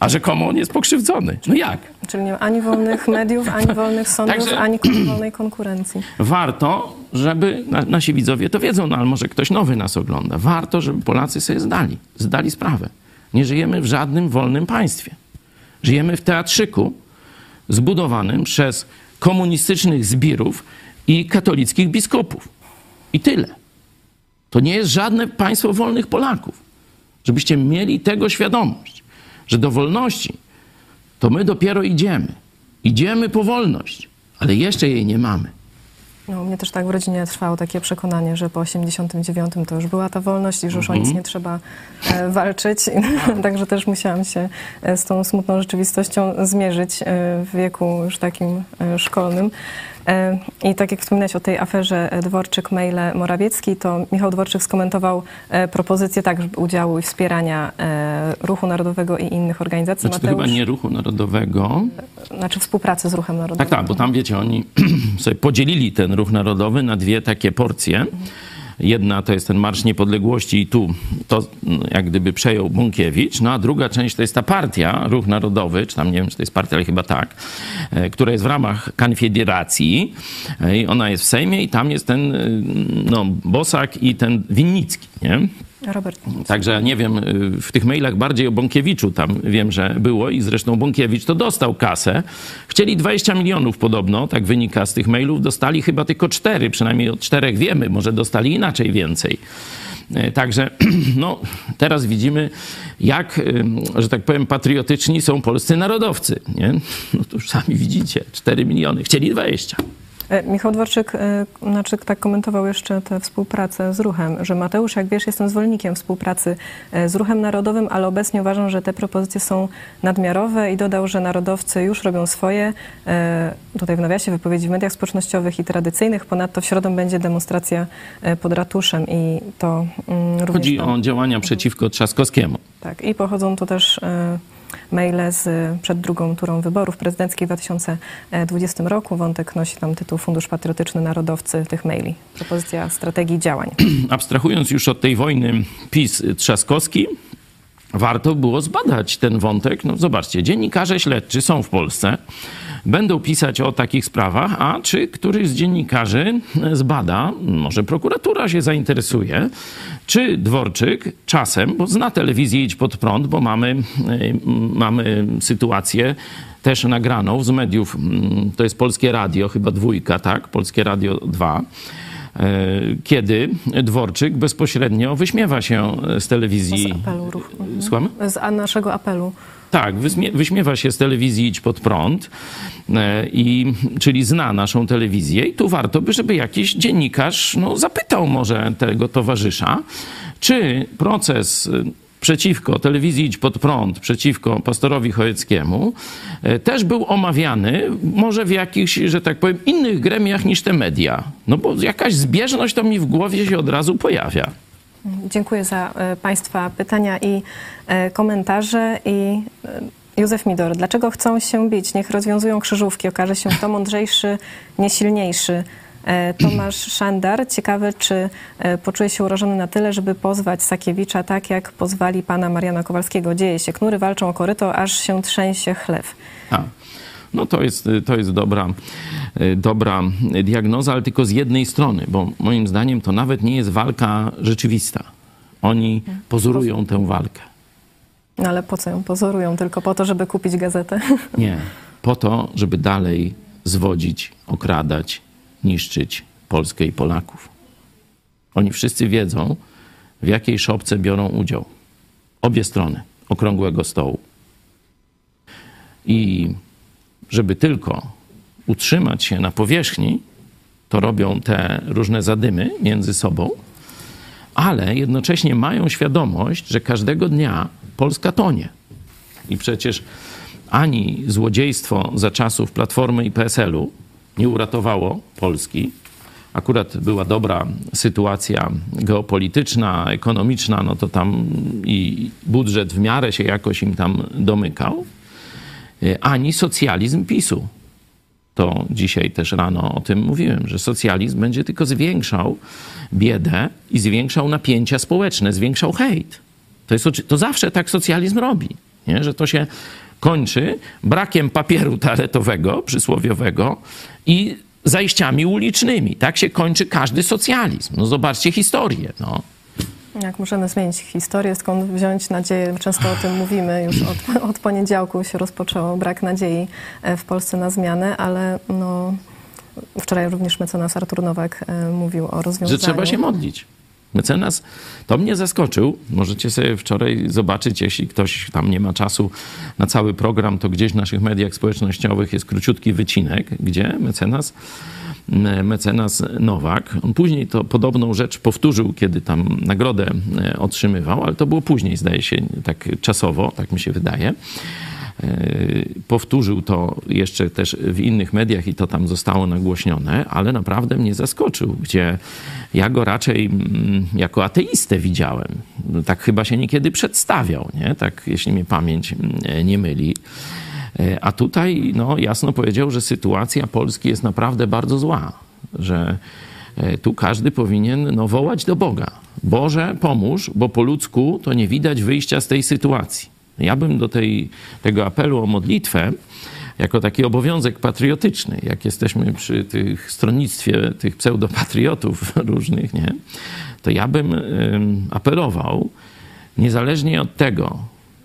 [0.00, 1.38] A rzekomo on jest pokrzywdzony.
[1.46, 1.78] No jak?
[2.08, 6.02] Czyli nie ma ani wolnych mediów, ani wolnych sądów, Także- ani wolnej konkurencji.
[6.18, 10.38] warto, żeby na, nasi widzowie to wiedzą, no ale może ktoś nowy nas ogląda.
[10.38, 12.88] Warto, żeby Polacy sobie zdali, zdali sprawę.
[13.34, 15.14] Nie żyjemy w żadnym wolnym państwie.
[15.82, 16.92] Żyjemy w teatrzyku
[17.68, 18.86] zbudowanym przez
[19.18, 20.64] komunistycznych zbirów
[21.06, 22.48] i katolickich biskupów.
[23.12, 23.48] I tyle.
[24.50, 26.62] To nie jest żadne państwo wolnych Polaków.
[27.24, 29.04] Żebyście mieli tego świadomość,
[29.46, 30.34] że do wolności
[31.20, 32.32] to my dopiero idziemy.
[32.84, 35.57] Idziemy po wolność, ale jeszcze jej nie mamy.
[36.28, 39.86] No, u mnie też tak w rodzinie trwało takie przekonanie, że po 89 to już
[39.86, 41.02] była ta wolność i że już o Mhm.
[41.06, 41.58] nic nie trzeba
[42.10, 42.78] e, walczyć.
[43.42, 44.48] Także też musiałam się
[44.82, 47.04] e, z tą smutną rzeczywistością zmierzyć e,
[47.44, 49.50] w wieku już takim e, szkolnym.
[50.08, 55.22] E, I tak jak wspominałeś o tej aferze e, Dworczyk-Maile Morawiecki, to Michał Dworczyk skomentował
[55.50, 57.72] e, propozycję tak żeby udziału i wspierania
[58.40, 60.08] Ruchu Narodowego i innych organizacji.
[60.08, 61.82] Znaczy to chyba nie ruchu narodowego.
[62.38, 63.58] Znaczy współpracy z Ruchem Narodowym.
[63.58, 64.64] Tak, tak, bo tam wiecie, oni
[65.18, 68.06] sobie podzielili ten ruch narodowy na dwie takie porcje.
[68.80, 70.94] Jedna to jest ten Marsz Niepodległości i tu
[71.28, 75.26] to mm, jak gdyby przejął Bąkiewicz, no a druga część to jest ta partia, Ruch
[75.26, 77.34] Narodowy, czy tam nie wiem, czy to jest partia, ale chyba tak,
[77.90, 80.14] e, która jest w ramach Konfederacji
[80.60, 82.48] e, i ona jest w Sejmie i tam jest ten e,
[83.10, 85.48] no, Bosak i ten Winnicki, nie?
[85.82, 86.20] Robert.
[86.46, 90.40] Także nie wiem, y, w tych mailach bardziej o Bąkiewiczu tam wiem, że było i
[90.40, 92.22] zresztą Bąkiewicz to dostał kasę.
[92.68, 97.20] Chcieli 20 milionów podobno, tak wynika z tych mailów, dostali chyba tylko 4, przynajmniej od
[97.20, 99.38] czterech wiemy, może dostali inaczej więcej.
[100.16, 100.70] Y, Także
[101.16, 101.40] no,
[101.78, 102.50] teraz widzimy,
[103.00, 103.64] jak, y,
[103.96, 106.40] że tak powiem, patriotyczni są polscy narodowcy.
[106.54, 106.72] Nie?
[107.14, 109.76] No to już sami widzicie, 4 miliony, chcieli 20.
[110.28, 115.06] E, Michał Dworczyk e, znaczy, tak komentował jeszcze tę współpracę z ruchem, że Mateusz, jak
[115.06, 116.56] wiesz, jestem zwolennikiem współpracy
[116.92, 119.68] e, z ruchem narodowym, ale obecnie uważam, że te propozycje są
[120.02, 122.72] nadmiarowe i dodał, że narodowcy już robią swoje.
[123.78, 126.26] Tutaj w nawiasie wypowiedzi w mediach społecznościowych i tradycyjnych.
[126.26, 127.86] Ponadto w środę będzie demonstracja
[128.40, 130.52] pod ratuszem i to mm, również...
[130.52, 132.58] Chodzi tam- o działania przeciwko Trzaskowskiemu.
[132.80, 134.00] Tak, i pochodzą tu też
[134.92, 135.48] maile z,
[135.80, 139.16] przed drugą turą wyborów prezydenckich w 2020 roku.
[139.16, 142.14] Wątek nosi tam tytuł Fundusz Patriotyczny Narodowcy tych maili.
[142.34, 143.70] Propozycja strategii działań.
[144.08, 147.06] abstrahując już od tej wojny PiS-Trzaskowski,
[147.94, 149.84] warto było zbadać ten wątek.
[149.84, 152.18] No zobaczcie, dziennikarze śledczy są w Polsce,
[152.86, 156.40] będą pisać o takich sprawach, a czy któryś z dziennikarzy
[156.72, 159.50] zbada, może prokuratura się zainteresuje,
[160.06, 163.76] czy Dworczyk czasem, bo zna telewizję Idź Pod Prąd, bo mamy,
[164.10, 164.34] y,
[164.74, 166.14] mamy sytuację
[166.62, 170.48] też nagraną z mediów, mm, to jest Polskie Radio, chyba dwójka, tak?
[170.48, 171.62] Polskie Radio 2
[172.36, 172.44] e,
[173.04, 173.48] kiedy
[173.82, 176.88] Dworczyk bezpośrednio wyśmiewa się z telewizji.
[176.88, 177.56] Z apelu ruchu.
[177.80, 178.08] Słuchamy?
[178.26, 179.32] Z naszego apelu.
[179.70, 179.94] Tak,
[180.32, 182.30] wyśmiewa się z telewizji Idź Pod Prąd,
[182.94, 188.26] e, i, czyli zna naszą telewizję i tu warto by, żeby jakiś dziennikarz no, zapytał
[188.26, 189.82] może tego towarzysza,
[190.40, 191.84] czy proces y,
[192.20, 195.92] przeciwko telewizji Idź Pod Prąd, przeciwko pastorowi Chojeckiemu,
[196.42, 197.82] e, też był omawiany
[198.14, 201.24] może w jakichś, że tak powiem, innych gremiach niż te media.
[201.46, 204.50] No bo jakaś zbieżność to mi w głowie się od razu pojawia.
[205.04, 207.42] Dziękuję za e, Państwa pytania i
[207.86, 208.98] e, komentarze.
[209.04, 209.80] I e,
[210.16, 211.94] Józef Midor, dlaczego chcą się bić?
[211.94, 213.08] Niech rozwiązują krzyżówki.
[213.08, 214.38] Okaże się, kto mądrzejszy,
[214.78, 215.64] nie silniejszy.
[216.38, 218.30] Tomasz Szandar, ciekawy, czy
[218.84, 223.34] poczuje się urażony na tyle, żeby pozwać Sakiewicza tak, jak pozwali pana Mariana Kowalskiego.
[223.34, 226.16] Dzieje się, knury walczą o koryto, aż się trzęsie chlew.
[226.50, 226.62] A,
[227.34, 228.68] no to jest, to jest dobra,
[229.40, 230.02] y, dobra
[230.44, 235.04] diagnoza, ale tylko z jednej strony, bo moim zdaniem to nawet nie jest walka rzeczywista.
[235.62, 237.40] Oni pozorują tę walkę.
[238.38, 239.56] No ale po co ją pozorują?
[239.56, 241.00] Tylko po to, żeby kupić gazetę?
[241.38, 241.58] Nie.
[242.02, 245.22] Po to, żeby dalej zwodzić, okradać,
[245.64, 247.48] niszczyć Polskę i Polaków.
[248.54, 249.56] Oni wszyscy wiedzą,
[250.22, 251.64] w jakiej szopce biorą udział.
[252.42, 254.18] Obie strony okrągłego stołu.
[256.06, 256.48] I
[257.30, 258.12] żeby tylko
[258.66, 260.20] utrzymać się na powierzchni,
[260.88, 263.50] to robią te różne zadymy między sobą,
[264.54, 268.68] ale jednocześnie mają świadomość, że każdego dnia Polska tonie.
[269.50, 270.02] I przecież
[270.70, 273.90] ani złodziejstwo za czasów Platformy i PSL-u
[274.38, 275.90] nie uratowało Polski.
[276.52, 281.44] Akurat była dobra sytuacja geopolityczna, ekonomiczna, no to tam
[281.84, 285.04] i budżet w miarę się jakoś im tam domykał.
[286.02, 287.66] E, Ani socjalizm PiSu.
[288.54, 292.58] To dzisiaj też rano o tym mówiłem, że socjalizm będzie tylko zwiększał
[293.14, 296.38] biedę i zwiększał napięcia społeczne, zwiększał hejt.
[296.86, 298.68] To, jest, to zawsze tak socjalizm robi,
[299.06, 299.24] nie?
[299.24, 299.66] że to się
[300.20, 303.76] kończy brakiem papieru toaletowego, przysłowiowego
[304.26, 306.16] i zajściami ulicznymi.
[306.16, 307.94] Tak się kończy każdy socjalizm.
[307.96, 309.12] No zobaczcie historię.
[309.20, 309.42] No.
[310.22, 312.74] Jak możemy zmienić historię, skąd wziąć nadzieję?
[312.80, 316.68] Często o tym mówimy, już od, od poniedziałku się rozpoczęło brak nadziei
[317.02, 319.14] e, w Polsce na zmianę, ale no,
[320.00, 322.68] wczoraj również mecenas Artur Nowak e, mówił o rozwiązaniu.
[322.68, 323.66] że trzeba się modlić.
[324.14, 324.62] Mecenas,
[325.06, 325.98] to mnie zaskoczył.
[326.10, 329.30] Możecie sobie wczoraj zobaczyć, jeśli ktoś tam nie ma czasu
[329.78, 334.52] na cały program, to gdzieś w naszych mediach społecznościowych jest króciutki wycinek, gdzie mecenas,
[335.64, 341.46] mecenas Nowak, on później to podobną rzecz powtórzył, kiedy tam nagrodę e, otrzymywał, ale to
[341.46, 344.34] było później, zdaje się, tak czasowo, tak mi się wydaje.
[345.22, 350.96] E, Powtórzył to jeszcze też w innych mediach i to tam zostało nagłośnione, ale naprawdę
[350.96, 352.18] mnie zaskoczył, gdzie
[352.74, 355.48] ja go raczej mm, jako ateistę widziałem.
[356.06, 357.94] Tak chyba się niekiedy przedstawiał, nie?
[357.94, 360.16] Tak, jeśli mnie pamięć mm, nie myli.
[361.00, 365.32] E, A tutaj no, jasno powiedział, że sytuacja Polski jest naprawdę bardzo zła,
[365.78, 366.18] że
[366.76, 369.10] e, tu każdy powinien no, wołać do Boga.
[369.42, 373.37] Boże, pomóż, bo po ludzku to nie widać wyjścia z tej sytuacji.
[373.58, 374.48] Ja bym do tej,
[374.82, 376.12] tego apelu o modlitwę
[376.78, 383.14] jako taki obowiązek patriotyczny, jak jesteśmy przy tych stronnictwie tych pseudopatriotów różnych, nie?
[383.82, 385.90] to ja bym ym, apelował,
[386.58, 387.78] niezależnie od tego,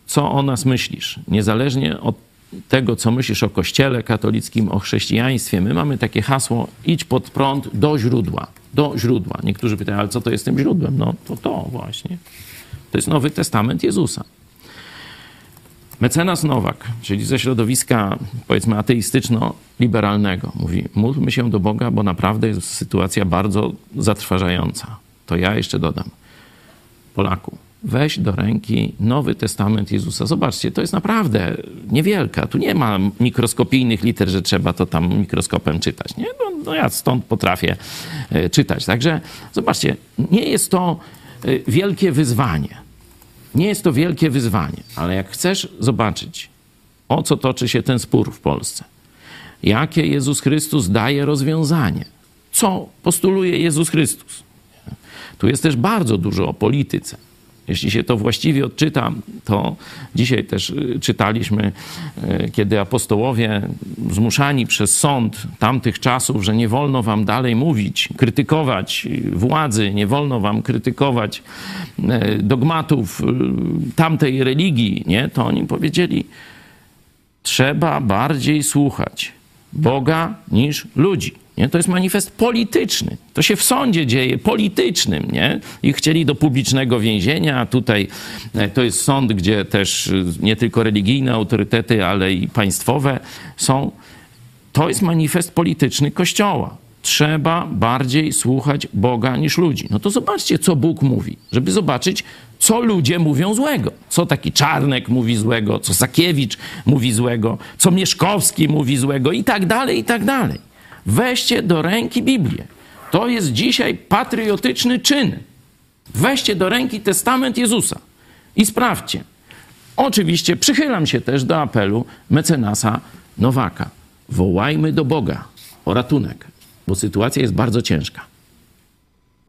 [0.05, 2.15] co o nas myślisz, niezależnie od
[2.69, 7.69] tego, co myślisz o Kościele katolickim, o chrześcijaństwie, my mamy takie hasło idź pod prąd
[7.73, 9.39] do źródła, do źródła.
[9.43, 10.97] Niektórzy pytają, ale co to jest tym źródłem?
[10.97, 12.17] No to to właśnie.
[12.91, 14.23] To jest Nowy Testament Jezusa.
[16.03, 22.63] Mecenas Nowak, czyli ze środowiska powiedzmy ateistyczno-liberalnego, mówi: módlmy się do Boga, bo naprawdę jest
[22.63, 24.95] sytuacja bardzo zatrważająca.
[25.25, 26.09] To ja jeszcze dodam.
[27.15, 30.25] Polaku, weź do ręki Nowy Testament Jezusa.
[30.25, 31.57] Zobaczcie, to jest naprawdę
[31.91, 32.47] niewielka.
[32.47, 36.17] Tu nie ma mikroskopijnych liter, że trzeba to tam mikroskopem czytać.
[36.17, 36.25] Nie?
[36.25, 37.75] No, no ja stąd potrafię
[38.29, 38.85] e, czytać.
[38.85, 39.21] Także
[39.53, 39.95] zobaczcie,
[40.31, 40.99] nie jest to
[41.45, 42.82] e, wielkie wyzwanie.
[43.55, 46.49] Nie jest to wielkie wyzwanie, ale jak chcesz zobaczyć,
[47.09, 48.83] o co toczy się ten spór w Polsce,
[49.63, 52.05] jakie Jezus Chrystus daje rozwiązanie,
[52.51, 54.43] co postuluje Jezus Chrystus.
[55.37, 57.17] Tu jest też bardzo dużo o polityce.
[57.67, 59.11] Jeśli się to właściwie odczyta,
[59.45, 59.75] to
[60.15, 61.71] dzisiaj też y, czytaliśmy,
[62.23, 63.61] y, kiedy apostołowie
[64.11, 70.39] zmuszani przez sąd tamtych czasów, że nie wolno wam dalej mówić, krytykować władzy, nie wolno
[70.39, 71.43] wam krytykować
[71.99, 72.03] y,
[72.43, 73.21] dogmatów
[73.95, 75.29] tamtej religii, nie?
[75.29, 76.25] to oni powiedzieli,
[77.43, 79.31] trzeba bardziej słuchać
[79.73, 81.42] Boga niż ludzi.
[81.57, 81.69] Nie?
[81.69, 83.17] To jest manifest polityczny.
[83.33, 85.27] To się w sądzie dzieje, politycznym.
[85.31, 85.59] Nie?
[85.83, 88.07] I chcieli do publicznego więzienia, a tutaj
[88.55, 93.19] e, to jest sąd, gdzie też e, nie tylko religijne autorytety, ale i państwowe
[93.57, 93.91] są.
[94.73, 96.77] To jest manifest polityczny Kościoła.
[97.01, 99.87] Trzeba bardziej słuchać Boga niż ludzi.
[99.89, 102.23] No to zobaczcie, co Bóg mówi, żeby zobaczyć,
[102.59, 103.91] co ludzie mówią złego.
[104.09, 109.65] Co taki Czarnek mówi złego, co Sakiewicz mówi złego, co Mieszkowski mówi złego i tak
[109.65, 110.72] dalej, i tak dalej.
[111.05, 112.63] Weźcie do ręki Biblię.
[113.11, 115.39] To jest dzisiaj patriotyczny czyn.
[116.15, 117.99] Weźcie do ręki testament Jezusa
[118.55, 119.23] i sprawdźcie.
[119.97, 122.99] Oczywiście przychylam się też do apelu mecenasa
[123.37, 123.89] Nowaka.
[124.29, 125.43] Wołajmy do Boga
[125.85, 126.47] o ratunek,
[126.87, 128.21] bo sytuacja jest bardzo ciężka.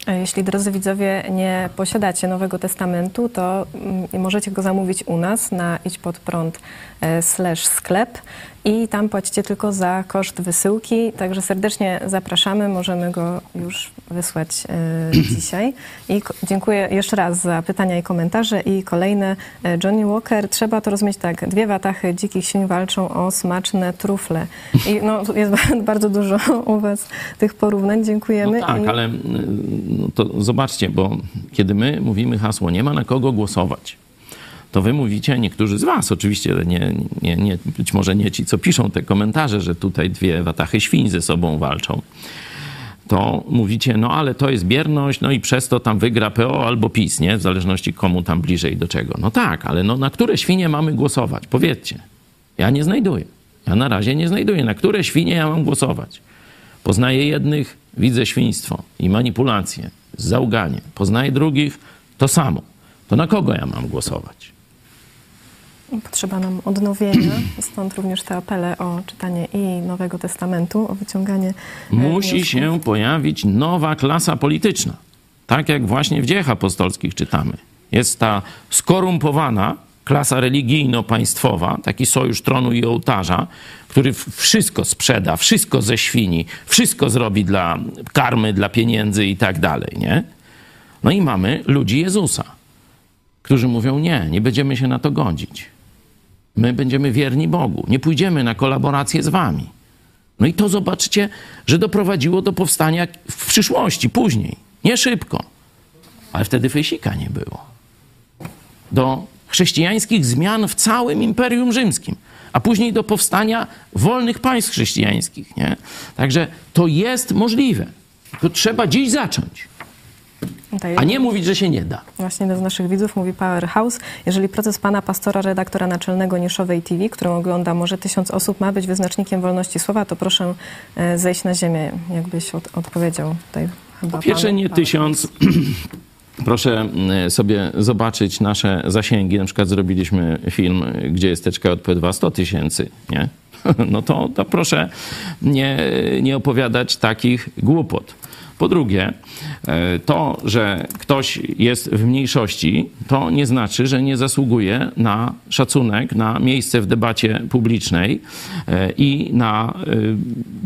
[0.07, 5.79] Jeśli, drodzy widzowie, nie posiadacie Nowego Testamentu, to mm, możecie go zamówić u nas na
[5.85, 6.59] idźpodprąd
[7.01, 8.19] e, slash sklep
[8.65, 11.13] i tam płacicie tylko za koszt wysyłki.
[11.13, 15.75] Także serdecznie zapraszamy, możemy go już wysłać e, dzisiaj.
[16.09, 18.61] I dziękuję jeszcze raz za pytania i komentarze.
[18.61, 23.31] I kolejne, e, Johnny Walker, trzeba to rozumieć tak, dwie watachy dzikich świń walczą o
[23.31, 24.47] smaczne trufle.
[24.89, 25.53] I no, jest
[25.91, 27.09] bardzo dużo u was
[27.39, 28.61] tych porównań, dziękujemy.
[28.61, 28.87] No tak, I...
[28.87, 29.09] ale
[29.89, 31.17] no to zobaczcie, bo
[31.53, 33.97] kiedy my mówimy hasło, nie ma na kogo głosować,
[34.75, 38.59] to wy mówicie, niektórzy z was, oczywiście nie, nie, nie, być może nie ci, co
[38.59, 42.03] piszą te komentarze, że tutaj dwie watachy świń ze sobą walczą,
[43.09, 46.91] to mówicie, no ale to jest bierność, no i przez to tam wygra PO albo
[46.91, 47.37] PiS, nie?
[47.37, 49.15] W zależności komu tam bliżej do czego.
[49.19, 51.47] No tak, ale no na które świnie mamy głosować?
[51.47, 51.99] Powiedzcie.
[52.59, 53.25] Ja nie znajduję.
[53.67, 54.65] Ja na razie nie znajduję.
[54.65, 56.21] Na które świnie ja mam głosować?
[56.85, 60.81] Poznaję jednych, widzę świństwo i manipulacje, załganie.
[60.95, 61.79] Poznaję drugich,
[62.19, 62.63] to samo.
[63.09, 64.54] To na kogo ja mam głosować?
[66.03, 67.33] Potrzeba nam odnowienia,
[67.73, 71.49] stąd również te apele o czytanie i Nowego Testamentu, o wyciąganie.
[71.93, 72.49] e, Musi wniosków.
[72.51, 74.93] się pojawić nowa klasa polityczna.
[75.47, 77.53] Tak jak właśnie w dziejach apostolskich czytamy.
[77.93, 83.47] Jest ta skorumpowana klasa religijno-państwowa, taki sojusz tronu i ołtarza,
[83.89, 87.79] który wszystko sprzeda, wszystko ze świni, wszystko zrobi dla
[88.13, 90.25] karmy, dla pieniędzy i tak dalej, nie?
[91.03, 92.45] No i mamy ludzi Jezusa,
[93.43, 95.67] którzy mówią: Nie, nie będziemy się na to godzić.
[96.57, 99.71] My będziemy wierni Bogu, nie pójdziemy na kolaborację z wami.
[100.41, 101.29] No i to zobaczcie,
[101.67, 105.45] że doprowadziło do powstania w przyszłości, później, nie szybko,
[106.33, 107.65] ale wtedy fejsika nie było.
[108.93, 112.17] Do chrześcijańskich zmian w całym Imperium Rzymskim,
[112.53, 115.57] a później do powstania wolnych państw chrześcijańskich.
[115.57, 115.77] Nie?
[116.17, 117.87] Także to jest możliwe.
[118.41, 119.69] To trzeba dziś zacząć,
[120.97, 122.01] A nie mówić, że się nie da.
[122.19, 123.99] Właśnie do naszych widzów mówi Powerhouse.
[124.27, 128.87] Jeżeli proces pana pastora, redaktora naczelnego Niszowej TV, którą ogląda może tysiąc osób, ma być
[128.87, 130.55] wyznacznikiem wolności słowa, to proszę
[130.97, 133.69] e, zejść na ziemię, jakbyś od, odpowiedział tutaj
[134.01, 135.29] chyba Po pierwsze, nie tysiąc.
[136.45, 136.89] Proszę
[137.27, 139.39] y, sobie zobaczyć nasze zasięgi.
[139.39, 143.29] Na przykład zrobiliśmy film, gdzie jest teczka JP2 100 tysięcy, nie?
[143.93, 144.89] No to, to proszę
[145.43, 145.79] nie,
[146.23, 148.15] nie opowiadać takich głupot.
[148.59, 154.91] Po drugie, y, to, że ktoś jest w mniejszości, to nie znaczy, że nie zasługuje
[154.97, 158.21] na szacunek, na miejsce w debacie publicznej
[158.69, 160.17] y, i na y,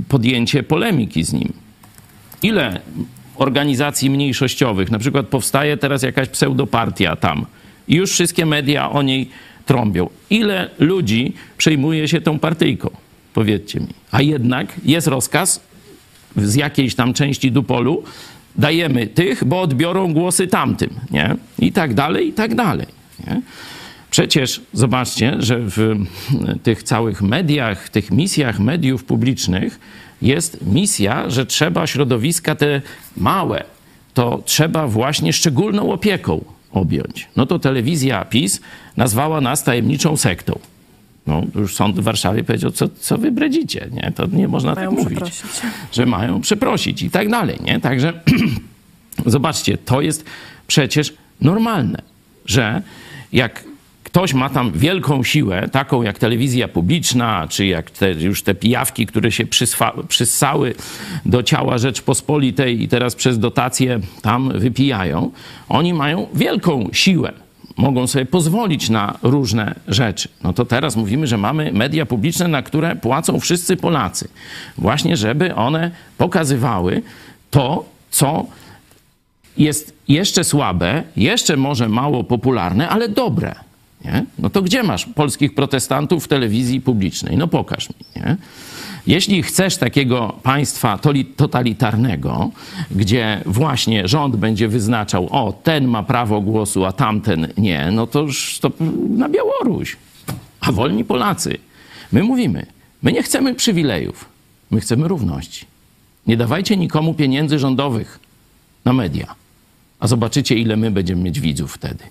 [0.09, 1.53] podjęcie polemiki z nim.
[2.43, 2.81] Ile
[3.37, 7.47] organizacji mniejszościowych, na przykład powstaje teraz jakaś pseudopartia tam
[7.89, 9.29] i już wszystkie media o niej
[9.67, 10.09] trąbią.
[10.31, 12.91] Ile ludzi przejmuje się tą partyjką?
[13.35, 13.87] Powiedzcie mi.
[14.11, 15.61] A jednak jest rozkaz
[16.41, 18.03] z jakiejś tam części Dupolu,
[18.57, 21.37] dajemy tych, bo odbiorą głosy tamtym, nie?
[21.59, 22.87] I tak dalej, i tak dalej.
[23.27, 23.43] Nie?
[24.11, 25.97] Przecież zobaczcie, że w
[26.63, 29.81] tych całych mediach, w tych misjach mediów publicznych
[30.23, 32.83] jest misja, że trzeba środowiska te
[33.17, 33.65] małe,
[34.15, 37.29] to trzeba właśnie szczególną opieką objąć.
[37.37, 38.61] No to telewizja PiS
[38.97, 40.59] nazwała nas tajemniczą sektą.
[41.29, 44.13] No, już sąd w Warszawie powiedział, co, co wy bredzicie, nie?
[44.17, 45.19] To nie można Mają tak mówić.
[45.19, 45.51] przeprosić.
[45.93, 47.81] Że mają przeprosić i tak dalej, nie?
[47.81, 48.13] Także
[49.27, 50.25] zobaczcie, to jest
[50.67, 52.03] przecież normalne,
[52.47, 52.83] że
[53.33, 53.65] jak
[54.05, 59.07] ktoś ma tam wielką siłę, taką jak telewizja publiczna, czy jak te, już te pijawki,
[59.07, 60.75] które się przyswa, przyssały
[61.27, 65.31] do ciała Rzeczpospolitej i teraz przez dotacje tam wypijają,
[65.69, 67.33] oni mają wielką siłę.
[67.79, 70.29] Mogą sobie pozwolić na różne rzeczy.
[70.45, 74.29] No to teraz mówimy, że mamy media publiczne, na które płacą wszyscy Polacy.
[74.79, 77.03] Właśnie, żeby one pokazywały
[77.51, 78.47] to, co
[79.57, 83.68] jest jeszcze słabe, jeszcze może mało popularne, ale dobre.
[84.05, 84.25] Nie?
[84.39, 87.37] No to gdzie masz polskich protestantów w telewizji publicznej?
[87.37, 87.97] No pokaż mi.
[88.17, 88.37] Nie?
[89.07, 90.99] Jeśli chcesz takiego państwa
[91.37, 92.51] totalitarnego,
[92.91, 98.27] gdzie właśnie rząd będzie wyznaczał, o, ten ma prawo głosu, a tamten nie, no to
[98.61, 98.71] to
[99.11, 99.97] na Białoruś.
[100.61, 101.59] A wolni Polacy.
[102.13, 102.67] My mówimy,
[103.03, 104.25] my nie chcemy przywilejów,
[104.71, 105.67] my chcemy równości.
[106.27, 108.19] Nie dawajcie nikomu pieniędzy rządowych
[108.85, 109.35] na media,
[110.01, 112.05] a zobaczycie, ile my będziemy mieć widzów wtedy.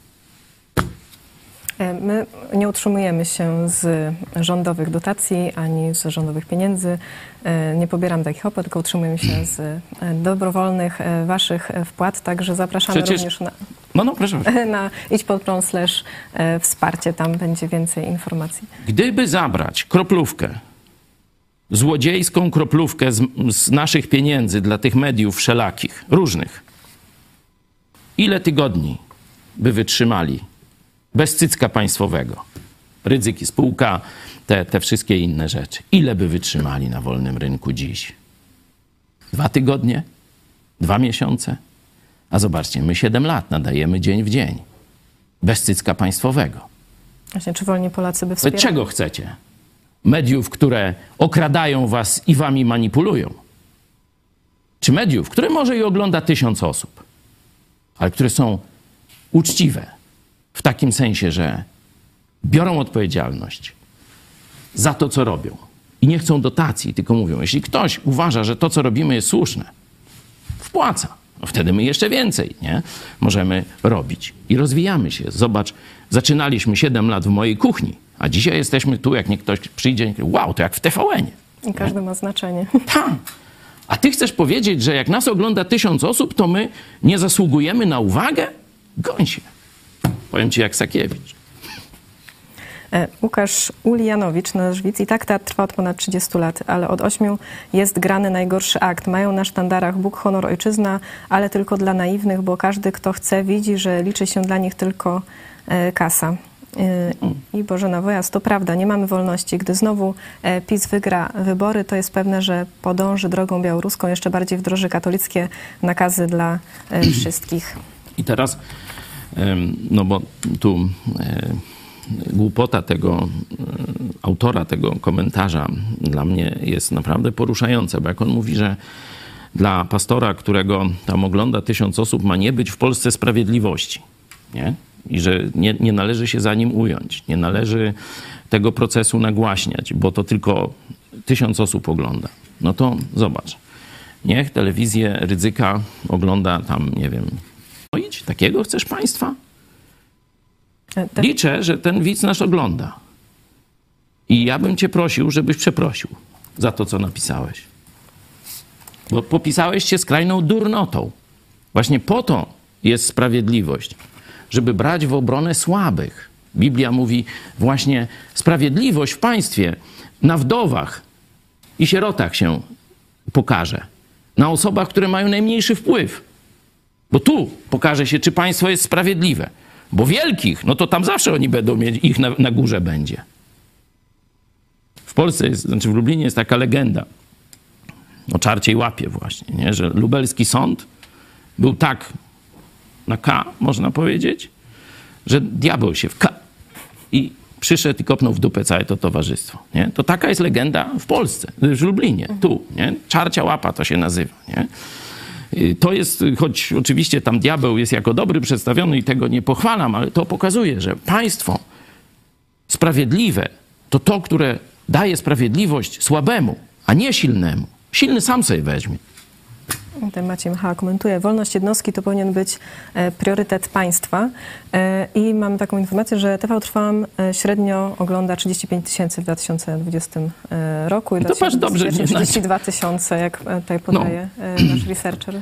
[1.79, 6.97] E, My nie utrzymujemy się z rządowych dotacji ani z rządowych pieniędzy.
[7.43, 9.79] E, Nie pobieram takich opłat, tylko utrzymujemy się z e,
[10.13, 13.51] dobrowolnych waszych wpłat, także zapraszamy Przecież- również na,
[13.95, 14.39] No, no, proszę.
[14.65, 16.03] na idź pod prąd slash
[16.59, 18.67] wsparcie, tam będzie więcej informacji.
[18.87, 20.49] Gdyby zabrać kroplówkę,
[21.71, 26.63] złodziejską kroplówkę z, z naszych pieniędzy dla tych mediów wszelakich, różnych,
[28.17, 28.97] ile tygodni
[29.57, 30.39] by wytrzymali
[31.15, 32.45] bez cycka państwowego?
[33.05, 34.01] Ryzyki spółka,
[34.47, 35.83] te, te wszystkie inne rzeczy.
[35.91, 38.13] Ile by wytrzymali na wolnym rynku dziś?
[39.33, 40.03] Dwa tygodnie?
[40.81, 41.57] Dwa miesiące?
[42.29, 44.59] A zobaczcie, my siedem lat nadajemy dzień w dzień.
[45.43, 46.59] Bez cycka państwowego.
[47.31, 48.61] Właśnie, czy wolni Polacy by wspierali?
[48.61, 49.35] czego chcecie?
[50.03, 53.33] Mediów, które okradają was i wami manipulują?
[54.79, 57.03] Czy mediów, które może i ogląda tysiąc osób,
[57.97, 58.59] ale które są
[59.31, 59.96] uczciwe
[60.57, 61.63] w takim sensie, że
[62.45, 63.73] biorą odpowiedzialność
[64.73, 65.57] za to, co robią
[66.01, 69.65] i nie chcą dotacji, tylko mówią, jeśli ktoś uważa, że to, co robimy jest słuszne,
[70.59, 71.07] wpłaca.
[71.41, 72.81] No wtedy my jeszcze więcej nie?
[73.19, 75.31] możemy robić i rozwijamy się.
[75.31, 75.73] Zobacz,
[76.09, 80.53] zaczynaliśmy 7 lat w mojej kuchni, a dzisiaj jesteśmy tu, jak nie ktoś przyjdzie wow,
[80.53, 81.31] to jak w TVN-ie.
[81.67, 82.65] I każdy ma znaczenie.
[82.93, 83.17] Tam.
[83.87, 86.69] A ty chcesz powiedzieć, że jak nas ogląda tysiąc osób, to my
[87.03, 88.47] nie zasługujemy na uwagę?
[88.97, 89.41] Goń się.
[90.31, 91.37] Powiem ci jak Sakiewicz.
[92.93, 94.99] E, Łukasz Ulijanowicz, nasz widz.
[94.99, 97.39] I tak teatr trwa od ponad 30 lat, ale od ośmiu
[97.73, 99.07] jest grany najgorszy akt.
[99.07, 100.99] Mają na sztandarach Bóg, honor, ojczyzna,
[101.29, 105.21] ale tylko dla naiwnych, bo każdy, kto chce, widzi, że liczy się dla nich tylko
[105.67, 106.35] e, kasa.
[106.77, 107.11] E,
[107.53, 109.57] I Bożena Wojas, to prawda, nie mamy wolności.
[109.57, 110.13] Gdy znowu
[110.67, 115.49] PiS wygra wybory, to jest pewne, że podąży drogą białoruską, jeszcze bardziej wdroży katolickie
[115.81, 116.59] nakazy dla
[117.13, 117.75] wszystkich.
[118.17, 118.57] I teraz,
[119.91, 120.21] no bo
[120.59, 120.89] tu
[122.33, 123.27] głupota tego
[124.21, 125.67] autora tego komentarza
[126.01, 128.75] dla mnie jest naprawdę poruszająca, bo jak on mówi, że
[129.55, 134.01] dla pastora, którego tam ogląda tysiąc osób, ma nie być w Polsce sprawiedliwości,
[134.53, 134.73] nie?
[135.09, 137.93] I że nie, nie należy się za nim ująć, nie należy
[138.49, 140.73] tego procesu nagłaśniać, bo to tylko
[141.25, 142.29] tysiąc osób ogląda.
[142.61, 143.57] No to zobacz,
[144.25, 147.25] niech telewizję Rydzyka ogląda tam, nie wiem,
[148.25, 149.33] takiego chcesz państwa?
[150.95, 152.95] E, te- Liczę, że ten widz nas ogląda.
[154.29, 156.09] I ja bym cię prosił, żebyś przeprosił
[156.57, 157.63] za to, co napisałeś.
[159.11, 161.11] Bo popisałeś się skrajną durnotą.
[161.73, 163.95] Właśnie po to jest sprawiedliwość,
[164.49, 166.29] żeby brać w obronę słabych.
[166.55, 167.25] Biblia mówi
[167.59, 169.75] właśnie sprawiedliwość w państwie
[170.21, 171.01] na wdowach
[171.79, 172.61] i sierotach się
[173.33, 173.85] pokaże.
[174.37, 176.21] Na osobach, które mają najmniejszy wpływ.
[177.11, 179.49] Bo tu pokaże się, czy państwo jest sprawiedliwe.
[179.91, 183.21] Bo wielkich, no to tam zawsze oni będą mieć, ich na, na górze będzie.
[185.05, 187.05] W Polsce, jest, znaczy w Lublinie jest taka legenda
[188.33, 189.73] o czarciej łapie właśnie, nie?
[189.73, 190.85] że lubelski sąd
[191.57, 192.13] był tak
[193.07, 194.49] na K, można powiedzieć,
[195.25, 196.33] że diabeł się w K
[197.11, 199.63] i przyszedł i kopnął w dupę całe to towarzystwo.
[199.75, 199.91] Nie?
[199.93, 202.63] To taka jest legenda w Polsce, w Lublinie, tu.
[202.75, 202.93] Nie?
[203.07, 204.33] Czarcia łapa to się nazywa.
[204.47, 204.67] Nie?
[205.53, 209.95] Y, To jest, choć oczywiście tam diabeł jest jako dobry przedstawiony i tego nie pochwalam,
[209.95, 211.59] ale to pokazuje, że państwo
[212.67, 213.49] sprawiedliwe
[213.89, 217.67] to to, które daje sprawiedliwość słabemu, a nie silnemu.
[217.91, 218.97] Silny sam sobie weźmie.
[220.13, 222.59] Ten Maciej Machała komentuje, wolność jednostki to powinien być
[222.93, 224.29] e, priorytet państwa
[224.73, 230.19] E, i mamy taką informację, że TV Trwam e, średnio ogląda 35 tysięcy w 2020
[230.51, 235.41] e, roku i To patrz, dobrze, nie 32 tysiące, jak tutaj podaje e, nasz researcher.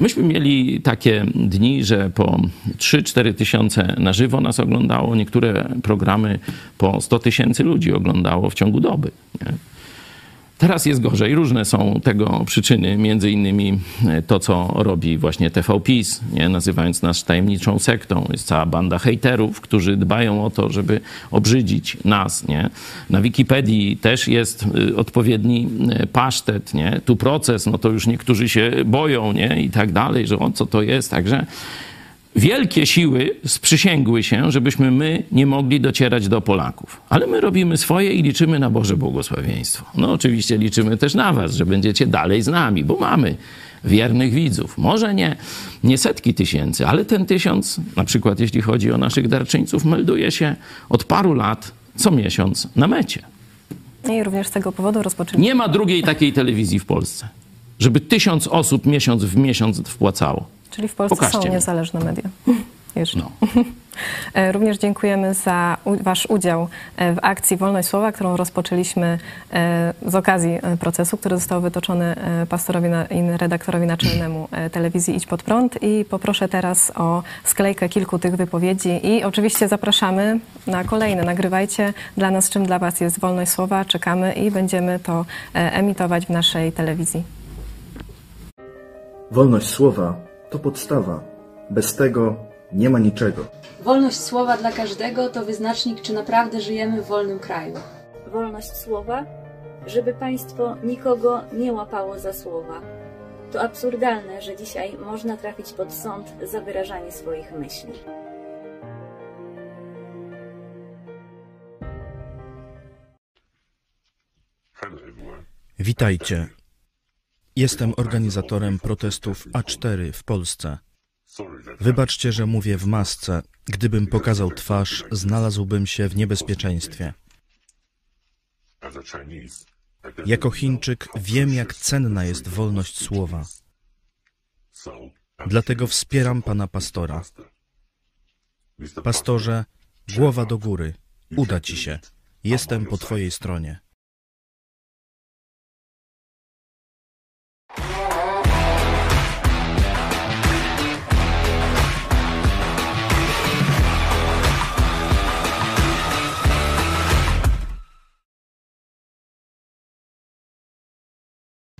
[0.00, 2.40] Myśmy mieli takie dni, że po
[2.78, 5.16] 3-4 tysiące na żywo nas oglądało.
[5.16, 6.38] Niektóre programy
[6.78, 9.10] po 100 tysięcy ludzi oglądało w ciągu doby.
[9.40, 9.52] Nie?
[10.60, 11.34] Teraz jest gorzej.
[11.34, 15.80] Różne są tego przyczyny, między innymi e, to, co robi właśnie TV
[16.32, 16.48] nie?
[16.48, 18.28] nazywając nas tajemniczą sektą.
[18.32, 21.00] Jest cała banda hejterów, którzy dbają o to, żeby
[21.30, 22.48] obrzydzić nas.
[22.48, 22.70] Nie?
[23.10, 25.68] Na Wikipedii też jest y, odpowiedni
[26.02, 26.74] y, pasztet.
[26.74, 27.00] Nie?
[27.04, 29.62] Tu proces, no to już niektórzy się boją nie?
[29.62, 31.10] i tak dalej, że o co to jest.
[31.10, 31.46] Także
[32.36, 37.00] wielkie siły sprzysięgły się, żebyśmy my nie mogli docierać do Polaków.
[37.08, 39.84] Ale my robimy swoje i liczymy na Boże błogosławieństwo.
[39.94, 43.36] No oczywiście liczymy też na was, że będziecie dalej z nami, bo mamy
[43.84, 44.78] wiernych widzów.
[44.78, 45.36] Może nie,
[45.84, 50.56] nie setki tysięcy, ale ten tysiąc, na przykład jeśli chodzi o naszych darczyńców, melduje się
[50.88, 53.22] od paru lat co miesiąc na mecie.
[54.10, 57.28] I również z tego powodu rozpoczęliśmy Nie ma drugiej takiej telewizji w Polsce,
[57.78, 60.59] żeby tysiąc osób miesiąc w miesiąc wpłacało.
[60.70, 61.50] Czyli w Polsce Pokażcie są mi.
[61.50, 62.24] niezależne media.
[62.96, 63.18] Jeszcze.
[63.18, 63.30] No.
[64.34, 69.18] E, Również dziękujemy za Wasz udział e, w akcji Wolność Słowa, którą rozpoczęliśmy
[69.52, 72.14] e, z okazji procesu, który został wytoczony
[72.48, 75.82] pastorowi i redaktorowi naczelnemu telewizji Idź Pod Prąd.
[75.82, 81.22] I poproszę teraz o sklejkę kilku tych wypowiedzi i oczywiście zapraszamy na kolejne.
[81.22, 83.84] Nagrywajcie dla nas, czym dla Was jest Wolność Słowa.
[83.84, 87.22] Czekamy i będziemy to emitować w naszej telewizji.
[89.30, 91.22] Wolność słowa to podstawa.
[91.70, 92.36] Bez tego
[92.72, 93.44] nie ma niczego.
[93.80, 97.74] Wolność słowa dla każdego to wyznacznik, czy naprawdę żyjemy w wolnym kraju.
[98.26, 99.24] wolność słowa,
[99.86, 102.80] żeby państwo nikogo nie łapało za słowa.
[103.52, 107.92] To absurdalne, że dzisiaj można trafić pod sąd za wyrażanie swoich myśli.
[115.78, 116.59] Witajcie.
[117.56, 120.78] Jestem organizatorem protestów A4 w Polsce.
[121.80, 123.42] Wybaczcie, że mówię w masce.
[123.64, 127.14] Gdybym pokazał twarz, znalazłbym się w niebezpieczeństwie.
[130.26, 133.44] Jako Chińczyk wiem, jak cenna jest wolność słowa.
[135.46, 137.22] Dlatego wspieram pana pastora.
[139.04, 139.64] Pastorze,
[140.16, 140.94] głowa do góry.
[141.36, 141.98] Uda ci się.
[142.44, 143.80] Jestem po twojej stronie.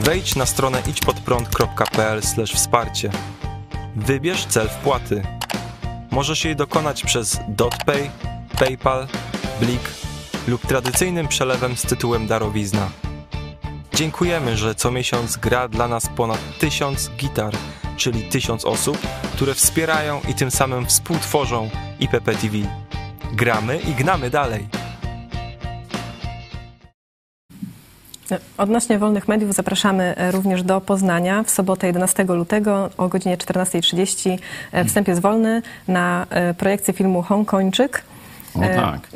[0.00, 2.20] Wejdź na stronę idźpodprąd.pl
[2.54, 3.10] wsparcie.
[3.96, 5.22] Wybierz cel wpłaty.
[6.10, 8.10] Możesz jej dokonać przez DotPay,
[8.58, 9.06] PayPal,
[9.60, 9.80] Blik
[10.48, 12.90] lub tradycyjnym przelewem z tytułem darowizna.
[13.94, 17.54] Dziękujemy, że co miesiąc gra dla nas ponad tysiąc gitar,
[17.96, 18.98] czyli tysiąc osób,
[19.34, 21.70] które wspierają i tym samym współtworzą
[22.00, 22.56] IPP TV.
[23.32, 24.68] Gramy i gnamy dalej.
[28.58, 34.38] Odnośnie wolnych mediów zapraszamy e, również do Poznania w sobotę 11 lutego o godzinie 14.30.
[34.72, 38.02] E, Wstęp jest wolny na e, projekcję filmu Hongkończyk.
[38.54, 39.08] O tak.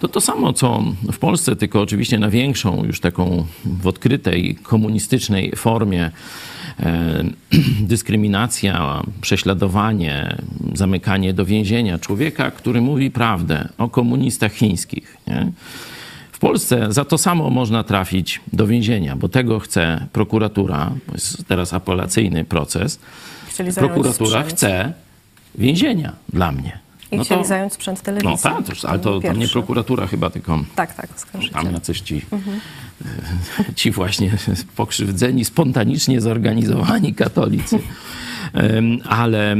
[0.00, 0.82] To to samo, co
[1.12, 6.10] w Polsce, tylko oczywiście na większą, już taką w odkrytej komunistycznej formie.
[7.80, 10.36] Dyskryminacja, prześladowanie,
[10.74, 15.16] zamykanie do więzienia człowieka, który mówi prawdę o komunistach chińskich.
[15.26, 15.52] Nie?
[16.42, 20.92] W Polsce za to samo można trafić do więzienia, bo tego chce prokuratura.
[21.06, 22.98] bo Jest teraz apelacyjny proces.
[23.48, 24.92] Chcieli Prokuratura chce
[25.54, 26.78] więzienia dla mnie.
[27.10, 28.30] I No chcieli to- zająć sprzęt telewizji.
[28.30, 31.08] No tak, to, ale to, to nie prokuratura chyba, tylko Tak, tak,
[31.52, 32.22] tam jacyś ci,
[33.76, 34.32] ci właśnie
[34.76, 37.78] pokrzywdzeni, spontanicznie zorganizowani katolicy.
[39.08, 39.56] Ale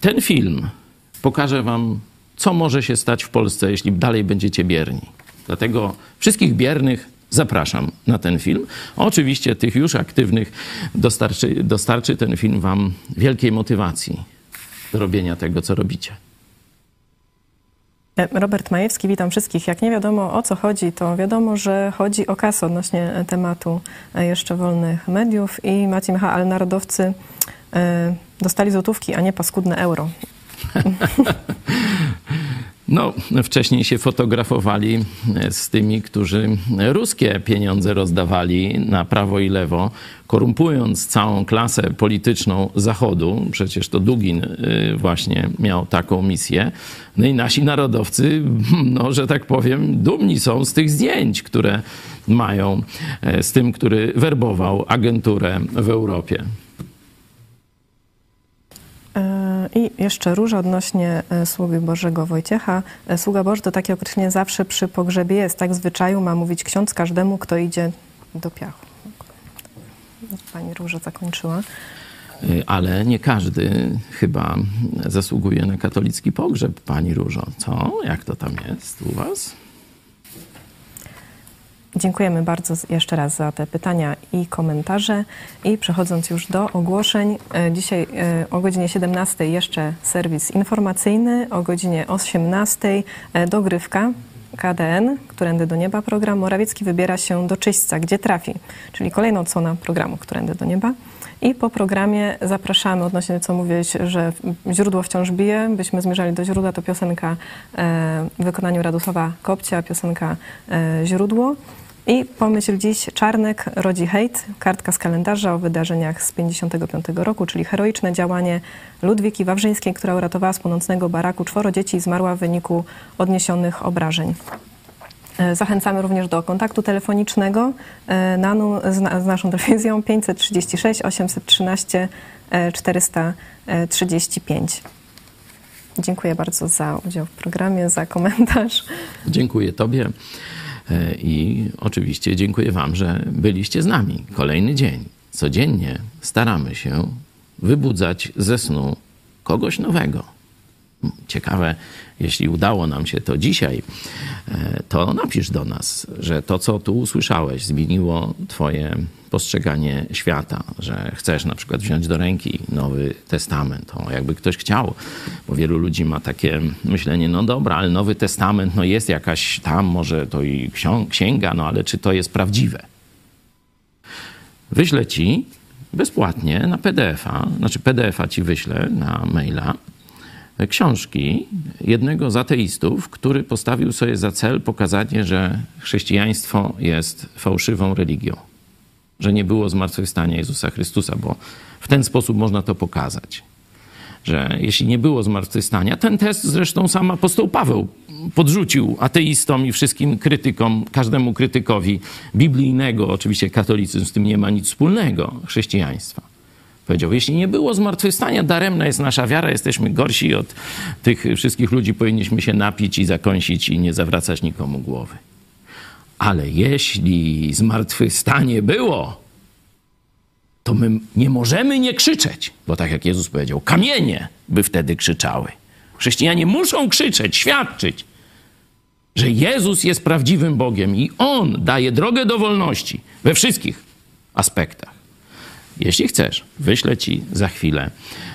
[0.00, 0.68] ten film
[1.22, 2.00] pokaże wam,
[2.42, 5.00] co może się stać w Polsce, jeśli dalej będziecie bierni.
[5.46, 8.66] Dlatego wszystkich biernych zapraszam na ten film.
[8.96, 10.52] Oczywiście tych już aktywnych
[10.94, 14.24] dostarczy, dostarczy ten film Wam wielkiej motywacji
[14.92, 16.12] do robienia tego, co robicie.
[18.16, 19.66] E, Robert Majewski, witam wszystkich.
[19.66, 23.80] Jak nie wiadomo o co chodzi, to wiadomo, że chodzi o kasę odnośnie tematu
[24.14, 27.12] e, jeszcze wolnych mediów i Maciej Micha, ale narodowcy
[27.74, 30.08] e, dostali złotówki, a nie paskudne euro.
[32.88, 35.04] No, wcześniej się fotografowali
[35.50, 36.48] z tymi, którzy
[36.78, 39.90] ruskie pieniądze rozdawali na prawo i lewo,
[40.26, 43.46] korumpując całą klasę polityczną Zachodu.
[43.50, 46.72] Przecież to Dugin y, właśnie miał taką misję.
[47.16, 48.42] No i nasi narodowcy,
[48.84, 51.82] no, że tak powiem, dumni są z tych zdjęć, które
[52.28, 52.82] mają
[53.20, 56.44] e, z tym, który werbował agenturę w Europie.
[59.16, 62.82] E, I jeszcze róża odnośnie e, sługi Bożego Wojciecha.
[63.06, 65.58] E, Sługa Boży to takie określenie zawsze przy pogrzebie jest.
[65.58, 67.92] Tak zwyczaju ma mówić ksiądz każdemu, kto idzie
[68.34, 68.86] do piachu.
[70.52, 71.62] Pani Róża zakończyła.
[72.66, 74.56] Ale nie każdy chyba
[75.06, 77.46] zasługuje na katolicki pogrzeb, pani Różo.
[77.58, 77.92] Co?
[78.04, 79.61] Jak to tam jest u was?
[81.96, 85.24] Dziękujemy bardzo jeszcze raz za te pytania i komentarze.
[85.64, 91.62] I przechodząc już do ogłoszeń, e, dzisiaj e, o godzinie 17 jeszcze serwis informacyjny, o
[91.62, 94.12] godzinie 18 e, dogrywka
[94.56, 96.38] KDN, Którędy do Nieba program.
[96.38, 98.54] Morawiecki wybiera się do Czyśćca, gdzie trafi,
[98.92, 100.92] czyli kolejna odsłona programu Którędy do Nieba.
[101.42, 104.32] I po programie zapraszamy, odnośnie co mówiłeś, że
[104.72, 107.36] źródło wciąż bije, byśmy zmierzali do źródła, to piosenka
[108.38, 110.36] w wykonaniu Radosława Kopcia, piosenka
[111.04, 111.56] Źródło.
[112.06, 117.64] I pomyśl dziś, Czarnek rodzi hejt, kartka z kalendarza o wydarzeniach z 55 roku, czyli
[117.64, 118.60] heroiczne działanie
[119.02, 122.84] Ludwiki Wawrzyńskiej, która uratowała z płonącego baraku czworo dzieci i zmarła w wyniku
[123.18, 124.34] odniesionych obrażeń.
[125.38, 127.72] E, zachęcamy również do kontaktu telefonicznego
[128.06, 128.54] e, na,
[128.92, 132.08] z, z naszą telewizją 536 813
[132.72, 134.82] 435.
[135.98, 138.84] Dziękuję bardzo za udział w programie, za komentarz.
[139.26, 140.08] Dziękuję Tobie.
[140.90, 144.24] E, I oczywiście dziękuję Wam, że byliście z nami.
[144.34, 145.04] Kolejny dzień.
[145.30, 147.08] Codziennie staramy się
[147.58, 148.96] wybudzać ze snu
[149.44, 150.24] kogoś nowego.
[151.28, 151.74] Ciekawe,
[152.20, 153.82] jeśli udało nam się to dzisiaj,
[154.48, 158.96] e, to napisz do nas, że to, co tu usłyszałeś, zmieniło Twoje
[159.30, 163.92] postrzeganie świata, że chcesz na przykład wziąć do ręki Nowy Testament.
[163.94, 164.94] O, jakby ktoś chciał,
[165.48, 169.86] bo wielu ludzi ma takie myślenie, no dobra, ale Nowy Testament, no jest jakaś tam,
[169.86, 170.70] może to i
[171.10, 172.82] księga, no ale czy to jest prawdziwe?
[174.70, 175.46] Wyślę ci
[175.92, 179.74] bezpłatnie na PDF-a, znaczy PDF-a ci wyślę na maila,
[180.68, 181.46] książki
[181.80, 188.36] jednego z ateistów, który postawił sobie za cel pokazanie, że chrześcijaństwo jest fałszywą religią,
[189.20, 191.36] że nie było zmartwychwstania Jezusa Chrystusa, bo
[191.80, 193.42] w ten sposób można to pokazać.
[194.24, 197.88] Że jeśli nie było zmartwychwstania, ten test zresztą sam apostoł Paweł
[198.34, 202.00] podrzucił ateistom i wszystkim krytykom, każdemu krytykowi
[202.36, 206.31] biblijnego, oczywiście katolicyzm z tym nie ma nic wspólnego, chrześcijaństwa
[206.86, 210.54] Powiedział, jeśli nie było zmartwychwstania, daremna jest nasza wiara, jesteśmy gorsi od
[211.02, 215.14] tych wszystkich ludzi, powinniśmy się napić i zakąsić i nie zawracać nikomu głowy.
[216.18, 219.22] Ale jeśli zmartwychwstanie było,
[220.62, 225.48] to my nie możemy nie krzyczeć, bo tak jak Jezus powiedział, kamienie by wtedy krzyczały.
[225.98, 228.04] Chrześcijanie muszą krzyczeć, świadczyć,
[229.16, 233.84] że Jezus jest prawdziwym Bogiem i On daje drogę do wolności we wszystkich
[234.34, 234.91] aspektach.
[235.80, 237.90] Jeśli chcesz, wyślę ci za chwilę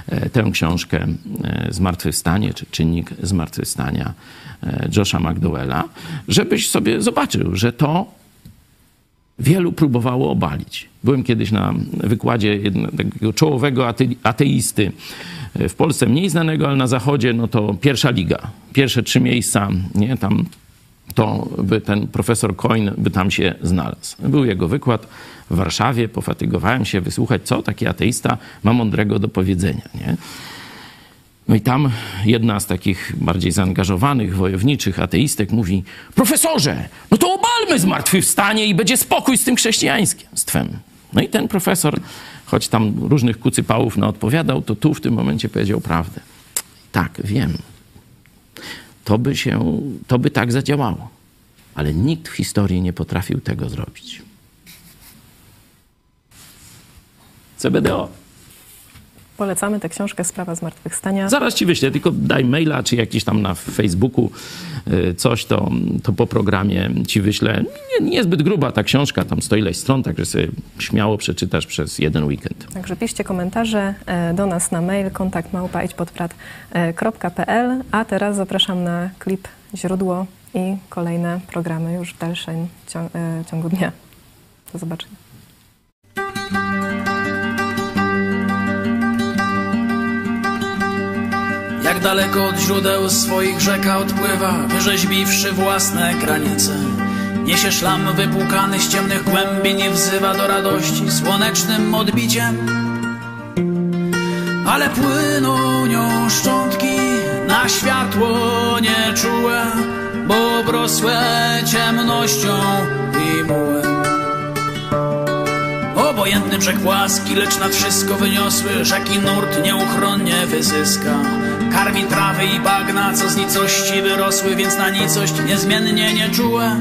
[0.08, 1.08] e, tę książkę
[1.44, 4.14] e, Zmartwychwstanie, czy Czynnik Zmartwychwstania
[4.64, 5.84] e, Josha McDowella,
[6.28, 8.12] żebyś sobie zobaczył, że to
[9.40, 10.90] wielu próbowało obalić.
[11.04, 14.92] Byłem kiedyś na wykładzie jednego czołowego ateisty
[15.56, 18.40] w Polsce, mniej znanego, ale na zachodzie, no to pierwsza liga.
[18.74, 20.46] Pierwsze trzy miejsca, nie, tam
[21.16, 24.16] to by ten profesor Coin by tam się znalazł.
[24.20, 25.08] Był jego wykład
[25.50, 29.90] w Warszawie, pofatygowałem się wysłuchać, co taki ateista ma mądrego do powiedzenia.
[29.96, 30.18] Nie?
[31.48, 31.92] No i tam
[32.26, 35.84] jedna z takich bardziej zaangażowanych, wojowniczych ateistek mówi:
[36.16, 40.70] Profesorze, no to obalmy zmartwychwstanie i będzie spokój z tym chrześcijaństwem.
[41.14, 42.00] No i ten profesor,
[42.46, 46.22] choć tam różnych kucypałów na odpowiadał, to tu w tym momencie powiedział prawdę.
[46.92, 47.58] Tak, wiem.
[49.08, 51.10] To by się, to by tak zadziałało.
[51.76, 54.22] Ale nikt w historii nie potrafił tego zrobić.
[57.58, 58.10] CBDO.
[59.38, 61.30] Polecamy tę książkę Sprawa Zmartwychwstania.
[61.30, 64.32] Zaraz ci wyślę, tylko daj maila, czy jakiś tam na Facebooku
[64.88, 65.72] y, coś, to,
[66.04, 67.64] to po programie ci wyślę.
[68.00, 70.48] Nie, niezbyt gruba ta książka, tam sto ileś stron, także sobie
[70.80, 72.74] śmiało przeczytasz przez jeden weekend.
[72.74, 75.54] Także piszcie komentarze e, do nas na mail kontakt
[77.92, 83.92] a teraz zapraszam na klip źródło i kolejne programy już w dalszym e, ciągu dnia.
[84.74, 85.16] Do zobaczenia.
[91.88, 96.72] Jak daleko od źródeł swoich rzeka odpływa, wyrzeźbiwszy własne granice.
[97.44, 102.58] Niesie szlam wypłukany z ciemnych głębin i wzywa do radości słonecznym odbiciem.
[104.68, 106.98] Ale płyną nią szczątki
[107.48, 108.30] na światło
[108.82, 109.66] nieczułe,
[110.28, 111.22] bo obrosłe
[111.72, 112.58] ciemnością
[113.14, 114.04] i mułem.
[115.96, 121.37] Obojętny brzeg płaski, lecz nad wszystko wyniosły rzeki nurt nieuchronnie wyzyska.
[121.78, 126.80] Karmi trawy i bagna, co z nicości wyrosły, więc na nicość niezmiennie nieczułe.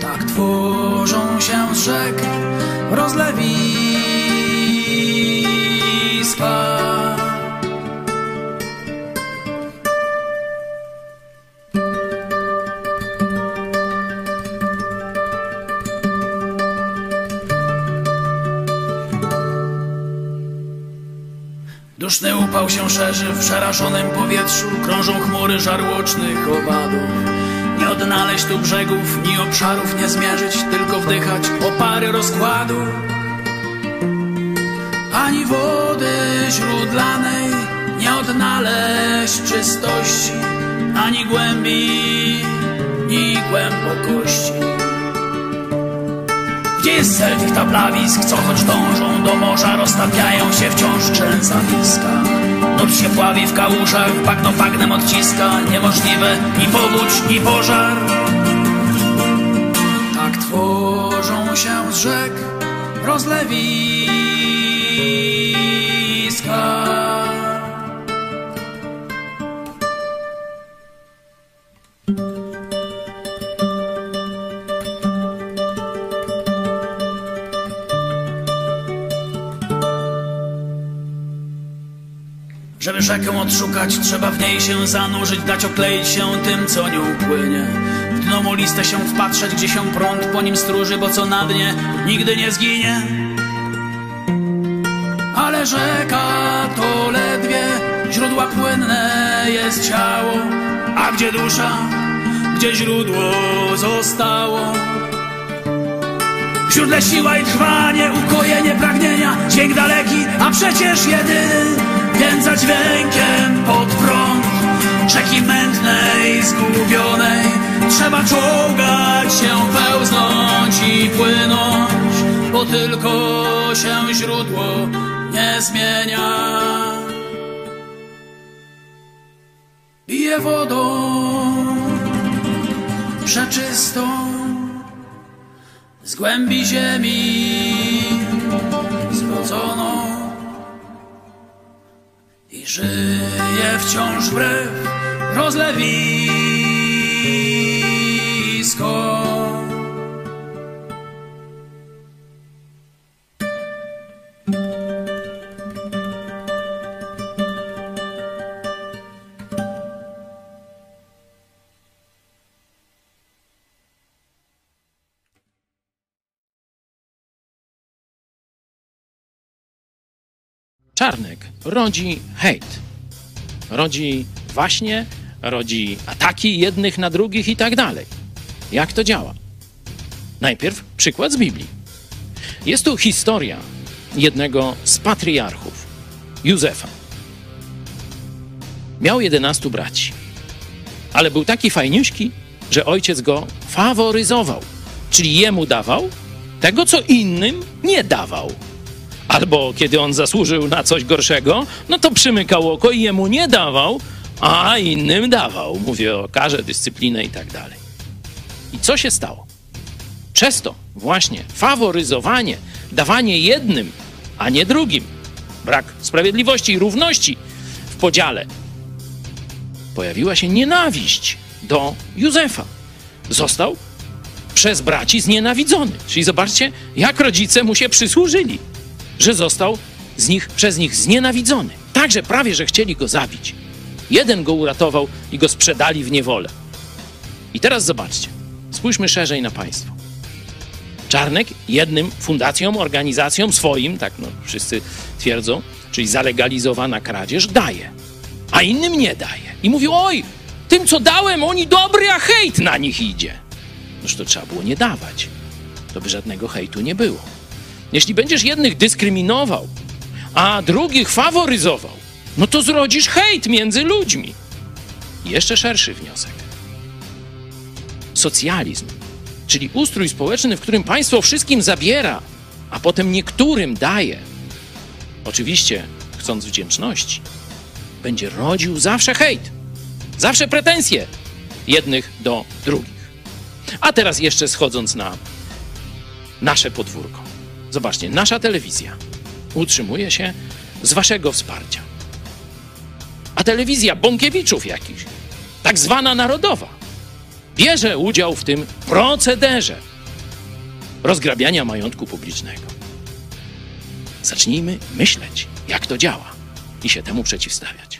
[0.00, 2.22] Tak tworzą się z rzek
[2.90, 3.60] rozlewiska.
[22.10, 27.10] Duszny upał się szerzy w przerażonym powietrzu Krążą chmury żarłocznych owadów.
[27.78, 32.76] Nie odnaleźć tu brzegów, ni obszarów nie zmierzyć Tylko wdychać opary rozkładu.
[35.12, 36.12] Ani wody
[36.50, 37.50] źródlanej
[37.98, 40.32] nie odnaleźć czystości
[40.96, 41.90] Ani głębi,
[43.06, 44.79] ni głębokości
[46.80, 52.22] gdzie jest tych tablawisk, co choć dążą do morza Roztapiają się wciąż trzęsawiska
[52.78, 55.60] Noc się pławi w kałużach, bagno bagnem odciska.
[55.70, 57.96] Niemożliwe ni powódź, ni pożar.
[60.14, 62.32] Tak tworzą się z rzek
[63.04, 64.29] rozlewiska
[83.28, 87.66] Odszukać, trzeba w niej się zanurzyć, dać okleić się tym, co nią płynie.
[88.12, 91.44] W dno mu listę się wpatrzeć, gdzie się prąd po nim stróży, bo co na
[91.44, 91.74] dnie
[92.06, 93.02] nigdy nie zginie.
[95.36, 96.22] Ale rzeka
[96.76, 97.62] to ledwie
[98.12, 100.32] źródła płynne jest ciało,
[100.96, 101.70] a gdzie dusza,
[102.56, 103.32] gdzie źródło
[103.76, 104.72] zostało.
[106.72, 111.76] Źródle siła i trwanie, ukojenie pragnienia, dźwięk daleki, a przecież jedyny
[112.20, 114.46] Więza dźwiękiem pod prąd.
[115.08, 117.46] Rzeki mętnej, zgubionej
[117.90, 122.14] Trzeba czołgać się, pełznąć i płynąć
[122.52, 123.10] Bo tylko
[123.74, 124.64] się źródło
[125.32, 126.60] nie zmienia.
[130.08, 131.10] Bije wodą
[133.24, 134.39] przeczystą
[136.10, 137.42] Z głębi ziemi
[139.10, 140.06] zrodzoną
[142.50, 144.68] i żyje wciąż wbrew
[145.34, 146.40] rozlewisko.
[171.00, 172.66] Czarnek rodzi hejt,
[173.70, 175.06] rodzi właśnie,
[175.42, 178.06] rodzi ataki jednych na drugich i tak dalej.
[178.72, 179.34] Jak to działa?
[180.40, 181.66] Najpierw przykład z Biblii.
[182.66, 183.56] Jest tu historia
[184.16, 185.86] jednego z patriarchów,
[186.44, 186.88] Józefa.
[189.00, 190.12] Miał jedenastu braci,
[191.12, 192.30] ale był taki fajniuśki,
[192.70, 194.60] że ojciec go faworyzował,
[195.10, 196.08] czyli jemu dawał
[196.60, 198.52] tego, co innym nie dawał.
[199.30, 204.00] Albo kiedy on zasłużył na coś gorszego, no to przymykał oko i jemu nie dawał,
[204.40, 205.78] a innym dawał.
[205.86, 207.78] Mówię o karze, dyscyplinę i tak dalej.
[208.72, 209.46] I co się stało?
[210.32, 212.56] Przez to właśnie faworyzowanie,
[212.92, 213.92] dawanie jednym,
[214.38, 215.04] a nie drugim,
[215.64, 217.36] brak sprawiedliwości i równości
[217.90, 218.46] w podziale,
[219.94, 222.64] pojawiła się nienawiść do Józefa.
[223.30, 223.76] Został
[224.54, 225.92] przez braci znienawidzony.
[226.06, 228.69] Czyli zobaczcie, jak rodzice mu się przysłużyli
[229.20, 229.78] że został
[230.16, 231.70] z nich, przez nich znienawidzony.
[231.92, 233.54] Także prawie, że chcieli go zabić.
[234.10, 236.48] Jeden go uratował i go sprzedali w niewolę.
[237.54, 238.28] I teraz zobaczcie,
[238.70, 239.92] spójrzmy szerzej na państwo.
[241.08, 244.80] Czarnek jednym fundacjom, organizacjom swoim, tak no wszyscy
[245.18, 245.62] twierdzą,
[245.92, 247.90] czyli zalegalizowana kradzież, daje,
[248.50, 249.54] a innym nie daje.
[249.62, 250.24] I mówi, oj,
[250.68, 253.38] tym co dałem, oni dobry, a hejt na nich idzie.
[254.02, 255.28] Noż to trzeba było nie dawać.
[255.94, 257.39] To by żadnego hejtu nie było.
[257.92, 259.68] Jeśli będziesz jednych dyskryminował,
[260.34, 261.92] a drugich faworyzował,
[262.38, 264.34] no to zrodzisz hejt między ludźmi.
[265.24, 266.32] Jeszcze szerszy wniosek.
[268.14, 268.86] Socjalizm,
[269.46, 272.22] czyli ustrój społeczny, w którym państwo wszystkim zabiera,
[272.70, 274.18] a potem niektórym daje,
[275.24, 275.86] oczywiście
[276.18, 277.20] chcąc wdzięczności,
[278.02, 279.50] będzie rodził zawsze hejt,
[280.18, 281.06] zawsze pretensje
[281.66, 283.00] jednych do drugich.
[283.80, 285.16] A teraz jeszcze schodząc na
[286.42, 287.29] nasze podwórko.
[287.70, 288.96] Zobaczcie, nasza telewizja
[289.54, 290.32] utrzymuje się
[290.82, 291.80] z waszego wsparcia.
[293.34, 295.04] A telewizja Bąkiewiczów jakiś,
[295.62, 296.68] tak zwana narodowa,
[297.56, 299.76] bierze udział w tym procederze
[301.02, 302.62] rozgrabiania majątku publicznego.
[304.22, 306.32] Zacznijmy myśleć, jak to działa
[306.84, 307.99] i się temu przeciwstawiać.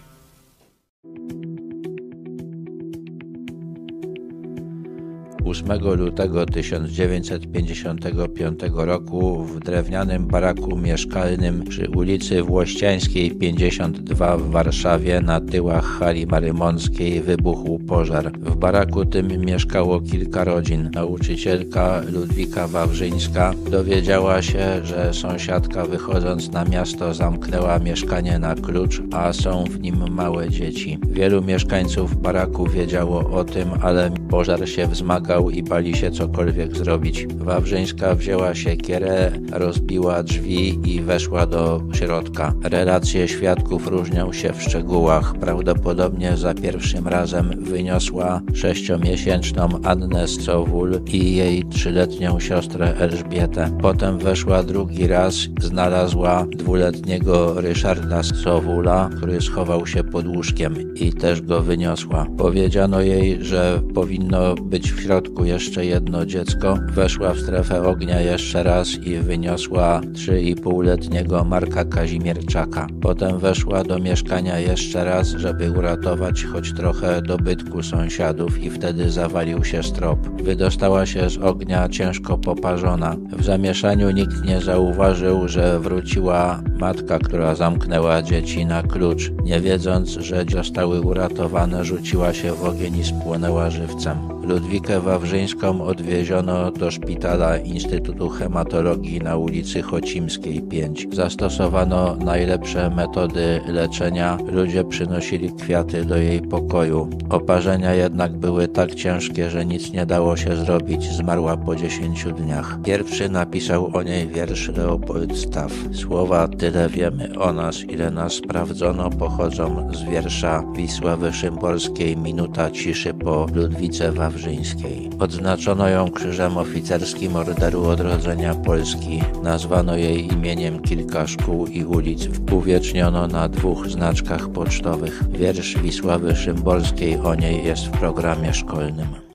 [5.44, 15.40] 8 lutego 1955 roku w drewnianym baraku mieszkalnym przy ulicy Włościańskiej 52 w Warszawie na
[15.40, 18.32] tyłach hali marymonskiej wybuchł pożar.
[18.32, 20.90] W baraku tym mieszkało kilka rodzin.
[20.94, 29.32] Nauczycielka Ludwika Wawrzyńska dowiedziała się, że sąsiadka wychodząc na miasto zamknęła mieszkanie na klucz, a
[29.32, 30.98] są w nim małe dzieci.
[31.10, 34.86] Wielu mieszkańców baraku wiedziało o tym, ale pożar się
[35.30, 37.26] wzmagał i bali się cokolwiek zrobić.
[37.26, 42.54] Wawrzyńska wzięła siekierę, rozbiła drzwi i weszła do środka.
[42.62, 45.34] Relacje świadków różnią się w szczegółach.
[45.40, 53.70] Prawdopodobnie za pierwszym razem wyniosła sześciomiesięczną Annę Scowul i jej trzyletnią siostrę Elżbietę.
[53.82, 61.42] Potem weszła drugi raz, znalazła dwuletniego Ryszarda Scowula, który schował się pod łóżkiem i też
[61.42, 62.26] go wyniosła.
[62.38, 68.20] Powiedziano jej, że powinno być w środku środku jeszcze jedno dziecko, weszła w strefę ognia
[68.20, 72.86] jeszcze raz i wyniosła 3,5-letniego Marka Kazimierczaka.
[73.00, 79.64] Potem weszła do mieszkania jeszcze raz, żeby uratować choć trochę dobytku sąsiadów i wtedy zawalił
[79.64, 80.18] się strop.
[80.42, 83.16] Wydostała się z ognia ciężko poparzona.
[83.32, 89.32] W zamieszaniu nikt nie zauważył, że wróciła matka, która zamknęła dzieci na klucz.
[89.44, 94.39] Nie wiedząc, że zostały uratowane, rzuciła się w ogień i spłonęła żywcem.
[94.50, 101.06] Ludwikę Wawrzyńską odwieziono do szpitala Instytutu Hematologii na ulicy Chocimskiej 5.
[101.12, 104.38] Zastosowano najlepsze metody leczenia.
[104.52, 107.10] Ludzie przynosili kwiaty do jej pokoju.
[107.28, 111.04] Oparzenia jednak były tak ciężkie, że nic nie dało się zrobić.
[111.04, 112.78] Zmarła po 10 dniach.
[112.84, 115.72] Pierwszy napisał o niej wiersz Leopold Staff.
[115.92, 123.14] Słowa tyle wiemy o nas, ile nas sprawdzono, pochodzą z wiersza Wisławy Szymborskiej Minuta ciszy
[123.14, 124.39] po Ludwice Wawrzyńskiej.
[125.18, 129.22] Odznaczono ją krzyżem oficerskim Orderu Odrodzenia Polski.
[129.42, 132.28] Nazwano jej imieniem kilka szkół i ulic.
[132.52, 135.22] Uwieczniono na dwóch znaczkach pocztowych.
[135.30, 139.29] Wiersz Wisławy Szymborskiej o niej jest w programie szkolnym.